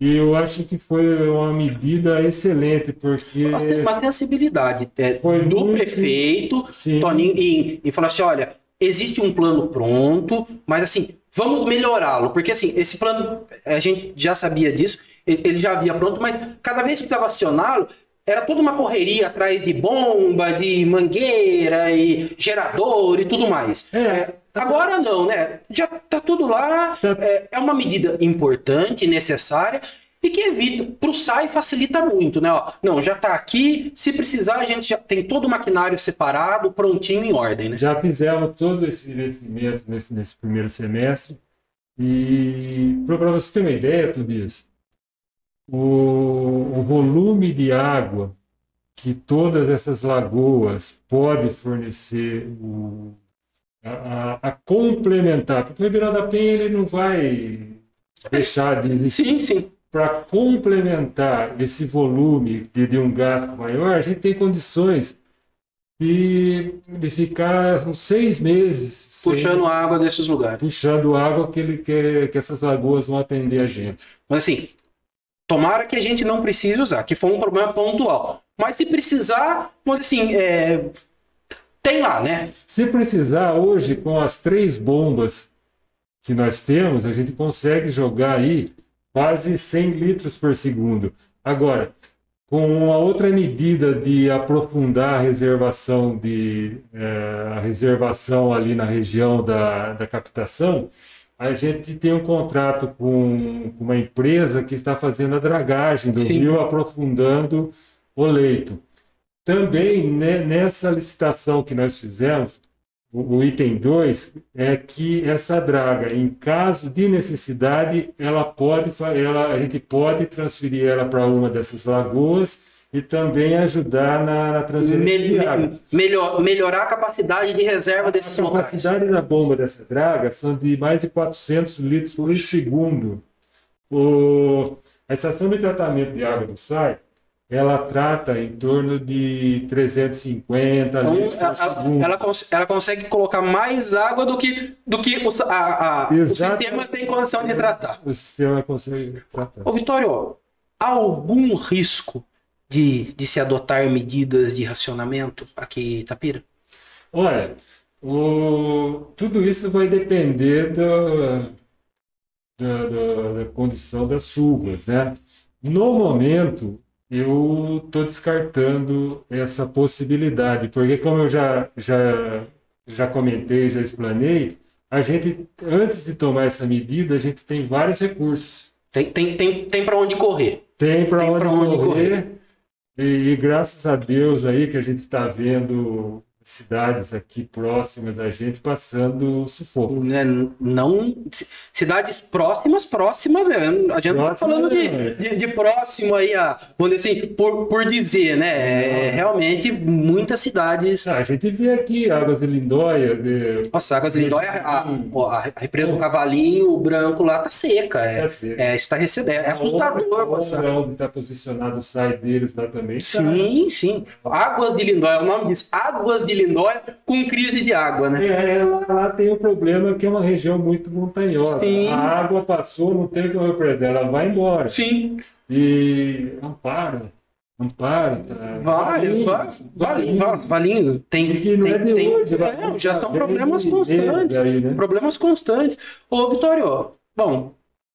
e 0.06 0.18
eu 0.18 0.36
acho 0.36 0.64
que 0.66 0.78
foi 0.78 1.30
uma 1.30 1.54
medida 1.54 2.22
excelente, 2.22 2.92
porque 2.92 3.46
uma 3.46 3.94
sensibilidade 4.02 4.90
é, 4.98 5.14
Foi 5.16 5.46
do 5.46 5.60
muito- 5.62 5.74
prefeito, 5.78 6.66
Sim. 6.72 7.00
Toninho, 7.00 7.34
e, 7.38 7.80
e 7.84 7.92
falar 7.92 8.08
assim: 8.08 8.22
olha, 8.22 8.56
existe 8.80 9.22
um 9.22 9.32
plano 9.34 9.68
pronto, 9.68 10.46
mas 10.66 10.84
assim, 10.84 11.10
vamos 11.34 11.66
melhorá-lo. 11.66 12.32
Porque 12.32 12.52
assim, 12.52 12.74
esse 12.76 12.98
plano, 12.98 13.42
a 13.66 13.80
gente 13.80 14.12
já 14.16 14.36
sabia 14.36 14.72
disso, 14.74 15.00
ele 15.26 15.42
ele 15.46 15.58
já 15.60 15.72
havia 15.72 15.94
pronto, 15.94 16.22
mas 16.22 16.38
cada 16.62 16.84
vez 16.84 17.00
que 17.00 17.06
precisava 17.08 17.28
acioná-lo, 17.28 17.88
era 18.26 18.42
toda 18.42 18.62
uma 18.62 18.74
correria 18.74 19.28
atrás 19.28 19.64
de 19.64 19.74
bomba, 19.74 20.54
de 20.54 20.86
mangueira 20.86 21.92
e 21.92 22.34
gerador 22.38 23.20
e 23.20 23.26
tudo 23.26 23.48
mais. 23.48 23.90
É. 23.92 24.00
É, 24.00 24.34
agora 24.54 25.00
não, 25.00 25.26
né? 25.26 25.60
Já 25.70 25.88
tá 25.88 26.22
tudo 26.22 26.48
lá. 26.48 26.96
Tá. 26.96 27.18
É, 27.20 27.48
é 27.52 27.60
uma 27.60 27.74
medida 27.74 28.18
importante, 28.22 29.06
necessária. 29.06 29.82
E 30.22 30.30
que 30.30 30.40
evita, 30.40 30.86
pro 31.02 31.14
SAI 31.14 31.50
facilita 31.50 32.06
muito, 32.06 32.40
né? 32.40 32.50
Ó, 32.50 32.72
não, 32.82 33.02
já 33.02 33.14
tá 33.14 33.34
aqui, 33.34 33.92
se 33.94 34.14
precisar 34.14 34.56
a 34.56 34.64
gente 34.64 34.88
já 34.88 34.96
tem 34.96 35.22
todo 35.22 35.46
o 35.46 35.50
maquinário 35.50 36.00
separado, 36.00 36.72
prontinho 36.72 37.26
em 37.26 37.34
ordem, 37.34 37.68
né? 37.68 37.78
já 37.78 37.94
fizemos 38.00 38.56
todo 38.56 38.88
esse 38.88 39.12
investimento 39.12 39.84
nesse, 39.86 40.14
nesse 40.14 40.38
primeiro 40.38 40.70
semestre. 40.70 41.38
E 42.00 43.04
para 43.06 43.18
você 43.18 43.52
ter 43.52 43.60
uma 43.60 43.72
ideia, 43.72 44.14
Tobias, 44.14 44.66
o, 45.72 45.78
o 46.78 46.82
volume 46.82 47.52
de 47.54 47.72
água 47.72 48.36
que 48.96 49.14
todas 49.14 49.70
essas 49.70 50.02
lagoas 50.04 51.00
podem 51.10 51.50
fornecer 51.50 52.48
o, 52.62 53.14
a, 53.84 53.92
a- 54.36 54.40
a 54.50 54.52
complementar, 54.52 55.66
porque 55.66 55.82
o 55.82 55.86
Ribeirão 55.86 56.12
da 56.14 56.28
Penha 56.28 56.54
ele 56.54 56.70
não 56.78 56.86
vai 56.86 57.70
deixar 58.32 58.82
de 58.82 58.92
existir. 58.94 59.26
Sim, 59.26 59.40
sim. 59.40 59.72
Para 59.92 60.10
complementar 60.24 61.60
esse 61.62 61.86
volume 61.86 62.68
de, 62.74 62.88
de 62.88 62.98
um 62.98 63.12
gasto 63.14 63.48
maior, 63.56 63.96
a 63.96 64.02
gente 64.02 64.20
tem 64.22 64.34
condições 64.34 65.20
de, 66.00 66.74
de 66.88 67.10
ficar 67.10 67.88
uns 67.88 68.00
seis 68.00 68.40
meses 68.40 68.94
sem- 68.94 69.34
Puxando 69.36 69.66
água 69.66 70.00
desses 70.00 70.28
lugares. 70.28 70.60
puxando 70.60 71.16
água 71.16 71.50
que, 71.52 71.60
ele, 71.60 71.78
que, 71.78 72.28
que 72.28 72.38
essas 72.38 72.62
lagoas 72.62 73.08
vão 73.08 73.18
atender 73.18 73.60
a 73.60 73.66
gente. 73.66 74.04
Mas 74.28 74.44
assim, 74.44 74.70
tomara 75.48 75.86
que 75.86 75.96
a 75.96 76.02
gente 76.02 76.24
não 76.24 76.42
precise 76.42 76.80
usar, 76.80 77.04
que 77.04 77.16
foi 77.16 77.32
um 77.32 77.40
problema 77.40 77.74
pontual. 77.74 78.44
Mas 78.58 78.76
se 78.76 78.86
precisar, 78.86 79.72
vamos 79.86 80.02
assim, 80.02 80.36
é, 80.36 80.86
tem 81.82 82.02
lá, 82.02 82.22
né? 82.22 82.50
Se 82.66 82.88
precisar, 82.88 83.54
hoje, 83.54 83.96
com 83.96 84.20
as 84.20 84.38
três 84.38 84.78
bombas 84.78 85.50
que 86.22 86.34
nós 86.34 86.62
temos, 86.62 87.06
a 87.06 87.12
gente 87.12 87.32
consegue 87.34 87.90
jogar 87.90 88.38
aí 88.38 88.74
quase 89.12 89.58
100 89.58 89.92
litros 89.92 90.38
por 90.38 90.56
segundo. 90.56 91.14
Agora, 91.44 91.94
com 92.48 92.94
a 92.94 92.98
outra 92.98 93.30
medida 93.30 93.94
de 93.94 94.30
aprofundar 94.32 95.16
a 95.16 95.20
reservação, 95.20 96.18
de, 96.18 96.78
eh, 96.94 97.54
a 97.56 97.60
reservação 97.60 98.54
ali 98.54 98.76
na 98.76 98.86
região 98.86 99.44
da, 99.44 99.94
da 99.94 100.08
captação, 100.08 100.90
a 101.44 101.54
gente 101.54 101.94
tem 101.96 102.14
um 102.14 102.24
contrato 102.24 102.88
com 102.88 103.74
uma 103.78 103.98
empresa 103.98 104.64
que 104.64 104.74
está 104.74 104.96
fazendo 104.96 105.36
a 105.36 105.40
dragagem 105.40 106.10
do 106.10 106.22
Sim. 106.22 106.28
rio, 106.28 106.62
aprofundando 106.62 107.70
o 108.16 108.26
leito. 108.26 108.80
Também 109.44 110.10
né, 110.10 110.40
nessa 110.40 110.90
licitação 110.90 111.62
que 111.62 111.76
nós 111.76 112.00
fizemos, 112.00 112.62
o, 113.12 113.36
o 113.36 113.44
item 113.44 113.76
2 113.76 114.36
é 114.56 114.78
que 114.78 115.28
essa 115.30 115.60
draga, 115.60 116.14
em 116.14 116.30
caso 116.30 116.90
de 116.90 117.10
necessidade, 117.10 118.14
ela 118.18 118.46
pode, 118.46 118.90
ela, 119.14 119.48
a 119.48 119.60
gente 119.60 119.80
pode 119.80 120.26
transferir 120.28 120.86
ela 120.86 121.04
para 121.04 121.26
uma 121.26 121.50
dessas 121.50 121.84
lagoas 121.84 122.60
e 122.94 123.02
também 123.02 123.58
ajudar 123.58 124.24
na, 124.24 124.52
na 124.52 124.62
transferência 124.64 125.18
Me- 125.18 125.28
de 125.30 125.68
me- 125.74 125.82
melhor, 125.92 126.40
melhorar 126.40 126.84
a 126.84 126.86
capacidade 126.86 127.52
de 127.54 127.64
reserva 127.64 128.12
desses 128.12 128.38
A 128.38 128.44
locais. 128.44 128.66
capacidade 128.68 129.08
da 129.10 129.22
bomba 129.22 129.56
dessa 129.56 129.84
draga 129.84 130.30
são 130.30 130.56
de 130.56 130.78
mais 130.78 131.02
de 131.02 131.10
400 131.10 131.80
litros 131.80 132.14
por 132.14 132.38
segundo. 132.38 133.24
O, 133.90 134.78
a 135.10 135.14
estação 135.14 135.50
de 135.50 135.58
tratamento 135.58 136.14
de 136.14 136.24
água 136.24 136.46
do 136.48 136.56
SAI, 136.58 137.00
ela 137.50 137.78
trata 137.80 138.38
em 138.40 138.50
torno 138.54 139.00
de 139.00 139.66
350 139.70 141.00
Então, 141.00 141.14
litros 141.14 141.36
por 141.36 141.44
ela, 141.46 141.56
segundo. 141.56 142.04
ela 142.04 142.18
cons- 142.18 142.52
ela 142.52 142.66
consegue 142.68 143.06
colocar 143.06 143.42
mais 143.42 143.94
água 143.96 144.26
do 144.26 144.38
que, 144.38 144.76
do 144.86 145.00
que 145.02 145.18
o, 145.18 145.30
a- 145.50 146.06
a- 146.06 146.10
o 146.14 146.26
sistema 146.28 146.86
tem 146.88 147.06
condição 147.08 147.46
de 147.46 147.54
tratar. 147.56 148.00
O 148.06 148.14
sistema 148.14 148.62
consegue 148.64 149.22
tratar. 149.32 149.62
Ô, 149.66 149.72
Vitório, 149.74 150.36
algum 150.80 151.56
risco 151.56 152.24
de, 152.74 153.14
de 153.14 153.28
se 153.28 153.40
adotar 153.40 153.90
medidas 153.90 154.56
de 154.56 154.64
racionamento 154.64 155.48
aqui 155.56 155.82
em 155.82 156.00
Itapira? 156.02 156.44
Olha, 157.12 157.56
o- 158.02 159.14
tudo 159.16 159.42
isso 159.42 159.70
vai 159.72 159.88
depender 159.88 160.74
da, 160.74 161.54
da, 162.58 162.88
da- 162.88 163.34
da 163.44 163.46
condição 163.52 164.08
das 164.08 164.26
chuvas, 164.28 164.88
né? 164.88 165.12
No 165.62 165.94
momento, 165.94 166.80
eu 167.10 167.82
estou 167.86 168.04
descartando 168.06 169.26
essa 169.30 169.66
possibilidade, 169.68 170.68
porque 170.70 170.98
como 170.98 171.20
eu 171.20 171.30
já, 171.30 171.70
já, 171.78 172.46
já 172.86 173.08
comentei, 173.08 173.70
já 173.70 173.82
explanei, 173.82 174.58
a 174.90 175.02
gente, 175.02 175.48
antes 175.64 176.06
de 176.06 176.14
tomar 176.14 176.46
essa 176.46 176.66
medida, 176.66 177.16
a 177.16 177.20
gente 177.20 177.46
tem 177.46 177.66
vários 177.66 178.00
recursos. 178.00 178.74
Tem, 178.92 179.12
tem, 179.12 179.36
tem, 179.36 179.70
tem 179.70 179.86
para 179.86 179.98
onde 179.98 180.16
correr. 180.16 180.64
Tem 180.78 181.08
para 181.08 181.26
onde, 181.26 181.48
onde 181.48 181.78
correr. 181.78 182.40
E, 182.98 183.04
e 183.32 183.36
graças 183.36 183.86
a 183.86 183.96
Deus 183.96 184.44
aí 184.46 184.68
que 184.68 184.78
a 184.78 184.82
gente 184.82 185.00
está 185.00 185.28
vendo 185.28 186.24
cidades 186.44 187.14
aqui 187.14 187.44
próximas 187.44 188.16
da 188.16 188.30
gente 188.30 188.60
passando 188.60 189.48
sufoco. 189.48 189.96
Né? 190.04 190.24
Não. 190.60 191.16
ci- 191.32 191.48
Cidades 191.72 192.20
próximas, 192.22 192.86
próximas 192.86 193.48
mesmo. 193.48 193.92
A 193.94 193.96
gente 194.00 194.14
não 194.14 194.28
tá 194.28 194.36
falando 194.36 194.70
de, 194.70 194.90
né? 194.90 195.10
de, 195.12 195.36
de 195.36 195.48
próximo 195.50 196.16
aí, 196.16 196.34
a, 196.36 196.58
vamos 196.78 196.96
dizer 196.96 197.10
assim, 197.12 197.28
por, 197.28 197.66
por 197.68 197.86
dizer, 197.86 198.38
né? 198.38 199.08
É, 199.08 199.10
realmente 199.12 199.72
muitas 199.72 200.40
cidades. 200.40 201.08
Ah, 201.08 201.18
a 201.18 201.24
gente 201.24 201.50
vê 201.50 201.74
aqui 201.74 202.10
Águas 202.12 202.40
de 202.42 202.46
Lindóia, 202.48 203.16
vê- 203.16 203.70
Nossa, 203.74 203.98
Águas 203.98 204.14
de 204.14 204.20
Lindóia, 204.20 204.52
a, 204.64 204.80
a, 204.82 205.38
a 205.56 205.60
represa 205.60 205.92
do 205.92 205.98
Cavalinho, 205.98 206.72
o 206.74 206.78
branco 206.80 207.24
lá 207.24 207.40
tá 207.40 207.50
seca. 207.50 208.00
É, 208.00 208.22
Tá 208.22 208.28
seca. 208.30 208.62
é 208.62 208.76
estarrecedor. 208.76 209.34
É 209.34 209.50
assustador 209.52 210.28
passar. 210.28 210.64
Onde 210.66 210.94
está 210.94 211.08
posicionado 211.10 211.82
SAI 211.82 212.18
deles 212.18 212.54
lá 212.56 212.68
também. 212.68 212.98
tá. 212.98 213.04
Sim, 213.04 213.68
sim. 213.70 214.06
Águas 214.24 214.76
de 214.76 214.84
Lindóia, 214.84 215.22
o 215.22 215.26
nome 215.26 215.48
diz 215.48 215.68
Águas 215.72 216.26
de 216.26 216.33
Lindóia 216.34 216.82
com 217.06 217.26
crise 217.28 217.64
de 217.64 217.74
água, 217.74 218.10
né? 218.10 218.26
É, 218.26 218.64
lá, 218.64 218.86
lá 218.88 219.10
tem 219.10 219.32
o 219.32 219.38
problema 219.38 219.94
que 219.96 220.06
é 220.06 220.10
uma 220.10 220.22
região 220.22 220.58
muito 220.58 220.90
montanhosa. 220.92 221.60
Sim. 221.60 221.88
A 221.90 221.96
água 221.98 222.44
passou, 222.44 222.94
não 222.94 223.08
tem 223.08 223.32
como 223.32 223.48
representar, 223.48 223.88
ela 223.88 224.10
vai 224.10 224.28
embora. 224.30 224.70
Sim. 224.70 225.18
E 225.50 226.34
amparo, 226.42 227.12
amparo, 227.60 228.24
tá? 228.24 228.34
Vale, 228.64 229.24
vale, 229.24 229.50
vale, 229.76 230.18
vale, 230.18 230.48
valinho. 230.48 231.00
Tem, 231.10 231.26
E 231.30 231.40
que 231.42 231.58
não 231.58 231.66
tem, 231.66 231.74
é 231.74 231.78
de 231.78 231.94
tem- 231.94 232.16
hoje, 232.16 232.34
é, 232.34 232.38
vai- 232.38 232.80
já 232.80 233.00
são 233.00 233.10
vem 233.12 233.20
problemas 233.20 233.66
constantes. 233.66 234.36
aí, 234.38 234.60
né? 234.62 234.74
Problemas 234.74 235.18
constantes. 235.18 235.78
Ô, 236.10 236.30
Vitório, 236.30 236.92
bom, 237.16 237.54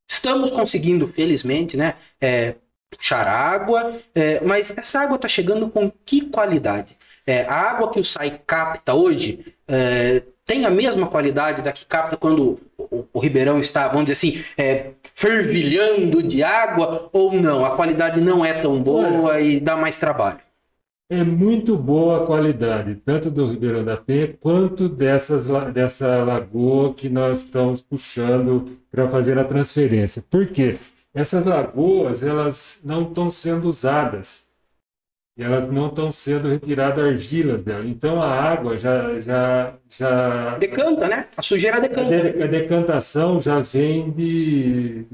estamos 0.09 0.50
conseguindo, 0.50 1.07
felizmente, 1.07 1.76
né? 1.76 1.95
É, 2.21 2.54
puxar 2.90 3.26
água, 3.26 3.92
é, 4.14 4.40
mas 4.45 4.73
essa 4.76 5.00
água 5.00 5.16
está 5.16 5.28
chegando 5.28 5.68
com 5.68 5.90
que 6.07 6.23
qualidade? 6.23 6.97
É, 7.28 7.42
a 7.42 7.73
água 7.73 7.90
que 7.90 8.00
o 8.00 8.04
SAI 8.04 8.40
capta 8.47 8.94
hoje 8.94 9.54
é, 9.68 10.23
tem 10.47 10.64
a 10.64 10.70
mesma 10.70 11.08
qualidade 11.08 11.61
da 11.61 11.70
que 11.70 11.85
capta 11.85 12.16
quando 12.16 12.58
o, 12.78 13.04
o 13.12 13.20
Ribeirão 13.20 13.61
está, 13.61 13.87
vamos 13.87 14.06
dizer 14.06 14.14
assim, 14.14 14.44
é, 14.56 14.92
fervilhando 15.12 16.23
de 16.23 16.42
água 16.42 17.11
ou 17.12 17.35
não? 17.35 17.66
A 17.66 17.76
qualidade 17.76 18.18
não 18.18 18.42
é 18.42 18.54
tão 18.54 18.82
boa 18.82 19.38
e 19.42 19.61
dá 19.61 19.76
mais 19.76 19.99
trabalho. 19.99 20.38
É 21.11 21.23
muito 21.23 21.76
boa 21.76 22.23
a 22.23 22.26
qualidade, 22.26 22.94
tanto 23.04 23.30
do 23.30 23.50
Ribeirão 23.50 23.85
da 23.85 23.99
Penha 23.99 24.35
quanto 24.40 24.88
dessas, 24.88 25.49
dessa 25.75 26.25
lagoa 26.25 26.94
que 26.94 27.11
nós 27.11 27.40
estamos 27.40 27.82
puxando 27.82 28.78
para 28.90 29.06
fazer 29.06 29.38
a 29.38 29.44
transferência. 29.44 30.25
Por 30.30 30.47
quê? 30.47 30.78
Essas 31.12 31.44
lagoas 31.44 32.23
elas 32.23 32.80
não 32.82 33.02
estão 33.02 33.30
sendo 33.30 33.68
usadas, 33.68 34.48
elas 35.38 35.68
não 35.68 35.87
estão 35.88 36.11
sendo 36.11 36.49
retiradas 36.49 37.04
argilas 37.04 37.62
dela. 37.62 37.87
Então 37.87 38.21
a 38.21 38.28
água 38.28 38.76
já 38.76 39.21
já 39.21 39.75
já 39.88 40.59
Decanta, 40.59 41.07
né? 41.09 41.28
A 41.37 41.42
sujeira 41.42 41.76
a, 41.76 41.80
decanta. 41.80 42.11
de- 42.33 42.42
a 42.42 42.47
decantação 42.47 43.40
já 43.40 43.61
vem 43.61 44.11
de, 44.11 45.07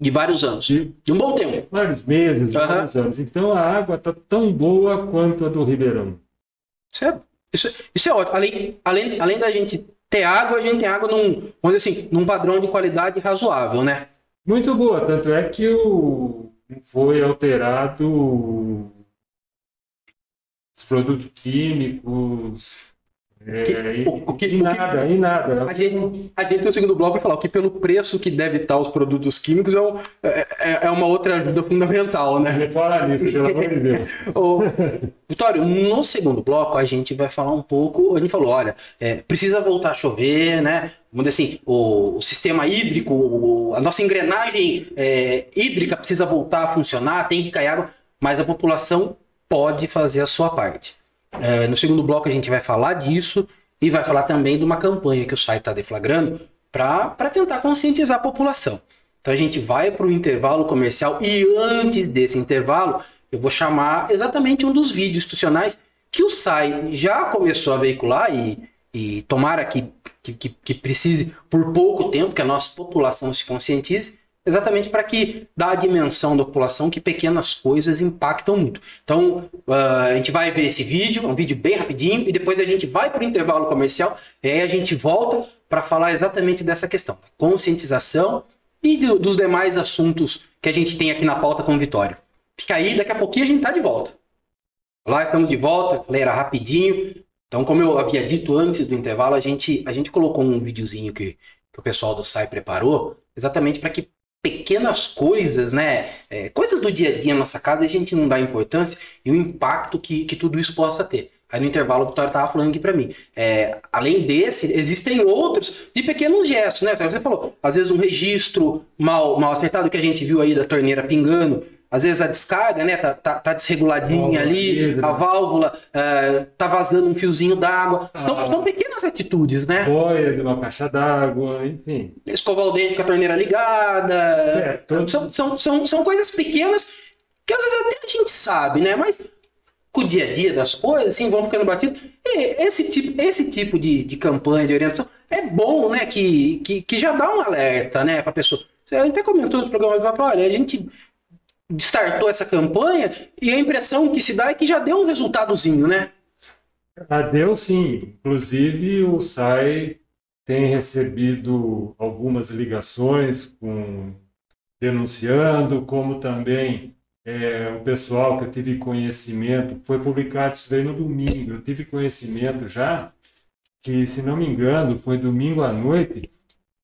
De 0.00 0.10
vários 0.10 0.44
anos. 0.44 0.64
de 0.66 0.94
De 1.04 1.12
um 1.12 1.18
bom 1.18 1.34
tempo. 1.34 1.66
vários 1.70 2.04
meses, 2.04 2.54
Aham. 2.54 2.66
vários 2.66 2.96
anos. 2.96 3.18
Então 3.18 3.52
a 3.52 3.60
água 3.60 3.96
está 3.96 4.12
tão 4.12 4.52
boa 4.52 5.06
quanto 5.08 5.44
a 5.44 5.48
do 5.48 5.64
Ribeirão. 5.64 6.18
Isso 6.92 7.04
é 7.04 7.20
Isso, 7.52 7.74
isso 7.94 8.08
é 8.08 8.12
ótimo. 8.12 8.36
Além, 8.36 8.80
além, 8.84 9.20
além 9.20 9.38
da 9.38 9.50
gente 9.50 9.86
ter 10.10 10.24
água, 10.24 10.58
a 10.58 10.60
gente 10.60 10.78
tem 10.80 10.88
água 10.88 11.08
num, 11.10 11.50
vamos 11.62 11.76
dizer 11.76 11.90
assim, 11.90 12.08
num 12.12 12.24
padrão 12.26 12.60
de 12.60 12.68
qualidade 12.68 13.18
razoável, 13.20 13.82
né? 13.82 14.08
Muito 14.46 14.74
boa, 14.74 15.00
tanto 15.00 15.32
é 15.32 15.42
que 15.48 15.68
o, 15.68 16.52
foi 16.84 17.20
alterado 17.22 18.90
os 20.76 20.84
produtos 20.84 21.28
químicos, 21.34 22.78
é, 23.46 24.02
o, 24.08 24.30
o 24.30 24.34
que, 24.34 24.46
e 24.48 24.60
nada, 24.60 25.06
que, 25.06 25.12
e 25.12 25.18
nada. 25.18 25.64
A 25.64 25.72
gente, 25.72 26.32
a 26.36 26.42
gente 26.42 26.64
no 26.64 26.72
segundo 26.72 26.96
bloco 26.96 27.12
vai 27.12 27.22
falar 27.22 27.36
que 27.36 27.48
pelo 27.48 27.70
preço 27.70 28.18
que 28.18 28.28
deve 28.28 28.56
estar 28.56 28.76
os 28.76 28.88
produtos 28.88 29.38
químicos 29.38 29.72
é, 29.72 29.80
um, 29.80 29.98
é, 30.22 30.46
é, 30.58 30.78
é 30.82 30.90
uma 30.90 31.06
outra 31.06 31.36
ajuda 31.36 31.62
fundamental, 31.62 32.40
né? 32.40 32.52
Me 32.52 32.68
fala 32.68 33.06
nisso, 33.06 33.24
pelo 33.26 33.46
amor 33.46 33.68
de 33.68 33.78
Deus. 33.78 34.08
Vitório, 35.28 35.64
no 35.64 36.02
segundo 36.02 36.42
bloco 36.42 36.76
a 36.76 36.84
gente 36.84 37.14
vai 37.14 37.28
falar 37.28 37.52
um 37.52 37.62
pouco, 37.62 38.16
a 38.16 38.20
gente 38.20 38.30
falou, 38.30 38.48
olha, 38.48 38.74
é, 38.98 39.16
precisa 39.16 39.60
voltar 39.60 39.92
a 39.92 39.94
chover, 39.94 40.60
né? 40.60 40.90
Vamos 41.12 41.28
dizer 41.28 41.28
assim, 41.28 41.60
o, 41.64 42.16
o 42.16 42.22
sistema 42.22 42.66
hídrico, 42.66 43.14
o, 43.14 43.74
a 43.76 43.80
nossa 43.80 44.02
engrenagem 44.02 44.88
é, 44.96 45.46
hídrica 45.54 45.96
precisa 45.96 46.26
voltar 46.26 46.64
a 46.64 46.74
funcionar, 46.74 47.28
tem 47.28 47.44
que 47.44 47.50
cair 47.52 47.68
água, 47.68 47.90
mas 48.20 48.40
a 48.40 48.44
população 48.44 49.16
pode 49.48 49.86
fazer 49.86 50.20
a 50.20 50.26
sua 50.26 50.50
parte. 50.50 50.94
É, 51.32 51.66
no 51.66 51.76
segundo 51.76 52.02
bloco 52.02 52.28
a 52.28 52.32
gente 52.32 52.50
vai 52.50 52.60
falar 52.60 52.94
disso 52.94 53.46
e 53.80 53.90
vai 53.90 54.02
falar 54.02 54.22
também 54.22 54.58
de 54.58 54.64
uma 54.64 54.76
campanha 54.76 55.24
que 55.24 55.34
o 55.34 55.36
site 55.36 55.60
está 55.60 55.72
deflagrando 55.72 56.40
para 56.72 57.30
tentar 57.32 57.58
conscientizar 57.58 58.18
a 58.18 58.22
população. 58.22 58.80
Então 59.20 59.32
a 59.32 59.36
gente 59.36 59.58
vai 59.58 59.90
para 59.90 60.06
o 60.06 60.12
intervalo 60.12 60.64
comercial 60.64 61.18
e 61.20 61.46
antes 61.56 62.08
desse 62.08 62.38
intervalo 62.38 63.02
eu 63.30 63.40
vou 63.40 63.50
chamar 63.50 64.10
exatamente 64.10 64.64
um 64.64 64.72
dos 64.72 64.90
vídeos 64.90 65.18
institucionais 65.24 65.78
que 66.10 66.22
o 66.22 66.30
SAI 66.30 66.92
já 66.92 67.24
começou 67.26 67.74
a 67.74 67.76
veicular 67.76 68.34
e, 68.34 68.58
e 68.94 69.22
tomara 69.22 69.64
que, 69.64 69.84
que, 70.22 70.48
que 70.48 70.74
precise 70.74 71.34
por 71.50 71.72
pouco 71.72 72.10
tempo 72.10 72.34
que 72.34 72.40
a 72.42 72.44
nossa 72.44 72.70
população 72.74 73.32
se 73.32 73.44
conscientize 73.44 74.18
exatamente 74.46 74.88
para 74.88 75.02
que 75.02 75.48
dá 75.56 75.72
a 75.72 75.74
dimensão 75.74 76.36
da 76.36 76.44
população 76.44 76.88
que 76.88 77.00
pequenas 77.00 77.54
coisas 77.54 78.00
impactam 78.00 78.56
muito. 78.56 78.80
Então, 79.02 79.50
uh, 79.66 79.72
a 79.72 80.14
gente 80.14 80.30
vai 80.30 80.50
ver 80.52 80.66
esse 80.66 80.84
vídeo, 80.84 81.26
um 81.26 81.34
vídeo 81.34 81.56
bem 81.56 81.76
rapidinho, 81.76 82.26
e 82.26 82.32
depois 82.32 82.60
a 82.60 82.64
gente 82.64 82.86
vai 82.86 83.10
para 83.10 83.20
o 83.20 83.24
intervalo 83.24 83.66
comercial, 83.66 84.16
e 84.42 84.48
aí 84.48 84.60
a 84.60 84.66
gente 84.66 84.94
volta 84.94 85.48
para 85.68 85.82
falar 85.82 86.12
exatamente 86.12 86.62
dessa 86.62 86.86
questão, 86.86 87.18
conscientização 87.36 88.44
e 88.82 88.96
do, 88.96 89.18
dos 89.18 89.36
demais 89.36 89.76
assuntos 89.76 90.44
que 90.62 90.68
a 90.68 90.72
gente 90.72 90.96
tem 90.96 91.10
aqui 91.10 91.24
na 91.24 91.34
pauta 91.34 91.64
com 91.64 91.74
o 91.74 91.78
Vitório. 91.78 92.16
Fica 92.56 92.76
aí, 92.76 92.96
daqui 92.96 93.12
a 93.12 93.16
pouquinho 93.16 93.44
a 93.44 93.48
gente 93.48 93.58
está 93.58 93.72
de 93.72 93.80
volta. 93.80 94.12
Lá 95.06 95.24
estamos 95.24 95.48
de 95.48 95.56
volta, 95.56 96.04
falei, 96.04 96.22
era 96.22 96.34
rapidinho. 96.34 97.14
Então, 97.48 97.64
como 97.64 97.82
eu 97.82 97.98
havia 97.98 98.24
dito 98.26 98.56
antes 98.56 98.84
do 98.86 98.94
intervalo, 98.94 99.34
a 99.34 99.40
gente, 99.40 99.84
a 99.86 99.92
gente 99.92 100.10
colocou 100.10 100.42
um 100.42 100.58
videozinho 100.58 101.12
que, 101.12 101.36
que 101.72 101.78
o 101.78 101.82
pessoal 101.82 102.14
do 102.14 102.24
SAI 102.24 102.46
preparou, 102.48 103.16
exatamente 103.36 103.78
para 103.78 103.90
que 103.90 104.08
pequenas 104.46 105.08
coisas, 105.08 105.72
né? 105.72 106.10
É, 106.30 106.48
coisas 106.50 106.80
do 106.80 106.92
dia 106.92 107.08
a 107.08 107.18
dia 107.18 107.34
na 107.34 107.40
nossa 107.40 107.58
casa 107.58 107.84
a 107.84 107.88
gente 107.88 108.14
não 108.14 108.28
dá 108.28 108.38
importância 108.38 108.96
e 109.24 109.30
o 109.32 109.34
impacto 109.34 109.98
que, 109.98 110.24
que 110.24 110.36
tudo 110.36 110.60
isso 110.60 110.72
possa 110.72 111.02
ter. 111.02 111.32
Aí 111.50 111.60
no 111.60 111.66
intervalo 111.66 112.04
o 112.04 112.08
Vitória 112.08 112.28
estava 112.28 112.52
falando 112.52 112.70
aqui 112.70 112.78
para 112.78 112.92
mim. 112.92 113.12
É, 113.34 113.78
além 113.92 114.24
desse, 114.24 114.72
existem 114.72 115.20
outros 115.20 115.88
de 115.92 116.02
pequenos 116.04 116.46
gestos, 116.46 116.82
né? 116.82 116.94
Você 116.94 117.20
falou, 117.20 117.56
às 117.60 117.74
vezes 117.74 117.90
um 117.90 117.96
registro 117.96 118.84
mal, 118.96 119.38
mal 119.40 119.52
acertado 119.52 119.90
que 119.90 119.96
a 119.96 120.02
gente 120.02 120.24
viu 120.24 120.40
aí 120.40 120.54
da 120.54 120.64
torneira 120.64 121.02
pingando, 121.02 121.64
às 121.90 122.02
vezes 122.02 122.20
a 122.20 122.26
descarga, 122.26 122.84
né, 122.84 122.96
tá, 122.96 123.14
tá, 123.14 123.34
tá 123.34 123.52
desreguladinha 123.52 124.40
ali, 124.40 124.98
a 125.02 125.12
válvula 125.12 125.72
uh, 125.72 126.46
tá 126.56 126.66
vazando 126.66 127.06
um 127.06 127.14
fiozinho 127.14 127.54
d'água. 127.54 128.10
São, 128.20 128.38
ah, 128.38 128.46
são 128.46 128.64
pequenas 128.64 129.04
atitudes, 129.04 129.66
né? 129.66 129.84
Boia 129.84 130.32
de 130.32 130.40
uma 130.40 130.60
caixa 130.60 130.88
d'água, 130.88 131.64
enfim. 131.66 132.14
Escovar 132.26 132.66
o 132.66 132.72
dente 132.72 132.94
com 132.94 133.02
a 133.02 133.06
torneira 133.06 133.36
ligada. 133.36 134.14
É, 134.14 134.72
todo... 134.78 135.08
são, 135.08 135.30
são, 135.30 135.58
são, 135.58 135.86
são 135.86 136.04
coisas 136.04 136.30
pequenas 136.30 136.92
que 137.46 137.54
às 137.54 137.62
vezes 137.62 137.80
até 137.80 138.00
a 138.04 138.08
gente 138.08 138.30
sabe, 138.30 138.80
né? 138.80 138.96
Mas 138.96 139.22
com 139.92 140.02
o 140.02 140.06
dia 140.06 140.24
a 140.24 140.32
dia 140.32 140.52
das 140.52 140.74
coisas, 140.74 141.14
assim, 141.14 141.30
vão 141.30 141.44
ficando 141.44 141.64
batidos. 141.64 142.00
E 142.24 142.62
esse 142.62 142.84
tipo, 142.90 143.20
esse 143.22 143.48
tipo 143.48 143.78
de, 143.78 144.02
de 144.02 144.16
campanha 144.16 144.66
de 144.66 144.74
orientação 144.74 145.08
é 145.30 145.42
bom, 145.42 145.88
né? 145.90 146.04
Que, 146.04 146.58
que, 146.58 146.82
que 146.82 146.98
já 146.98 147.12
dá 147.12 147.34
um 147.34 147.40
alerta, 147.40 148.04
né, 148.04 148.20
pra 148.20 148.32
pessoa. 148.32 148.60
Gente 148.90 149.10
até 149.10 149.22
comentou 149.22 149.60
nos 149.60 149.68
programas, 149.68 150.02
olha, 150.18 150.46
a 150.46 150.50
gente 150.50 150.88
startou 151.78 152.28
essa 152.28 152.44
campanha 152.44 153.10
e 153.40 153.50
a 153.50 153.58
impressão 153.58 154.12
que 154.12 154.20
se 154.20 154.34
dá 154.34 154.50
é 154.50 154.54
que 154.54 154.66
já 154.66 154.78
deu 154.78 155.00
um 155.00 155.06
resultadozinho, 155.06 155.86
né? 155.86 156.12
Ah, 157.08 157.22
deu 157.22 157.54
sim. 157.56 158.14
Inclusive 158.18 159.02
o 159.04 159.20
SAI 159.20 160.00
tem 160.44 160.66
recebido 160.66 161.94
algumas 161.98 162.50
ligações 162.50 163.46
com 163.46 164.14
denunciando, 164.80 165.82
como 165.84 166.20
também 166.20 166.94
é, 167.24 167.70
o 167.70 167.80
pessoal 167.82 168.38
que 168.38 168.44
eu 168.44 168.50
tive 168.50 168.78
conhecimento, 168.78 169.80
foi 169.84 170.00
publicado 170.00 170.54
isso 170.54 170.70
daí 170.70 170.84
no 170.84 170.94
domingo, 170.94 171.54
eu 171.54 171.62
tive 171.62 171.84
conhecimento 171.84 172.68
já, 172.68 173.12
que 173.82 174.06
se 174.06 174.22
não 174.22 174.36
me 174.36 174.46
engano, 174.46 174.98
foi 174.98 175.18
domingo 175.18 175.62
à 175.62 175.72
noite, 175.72 176.30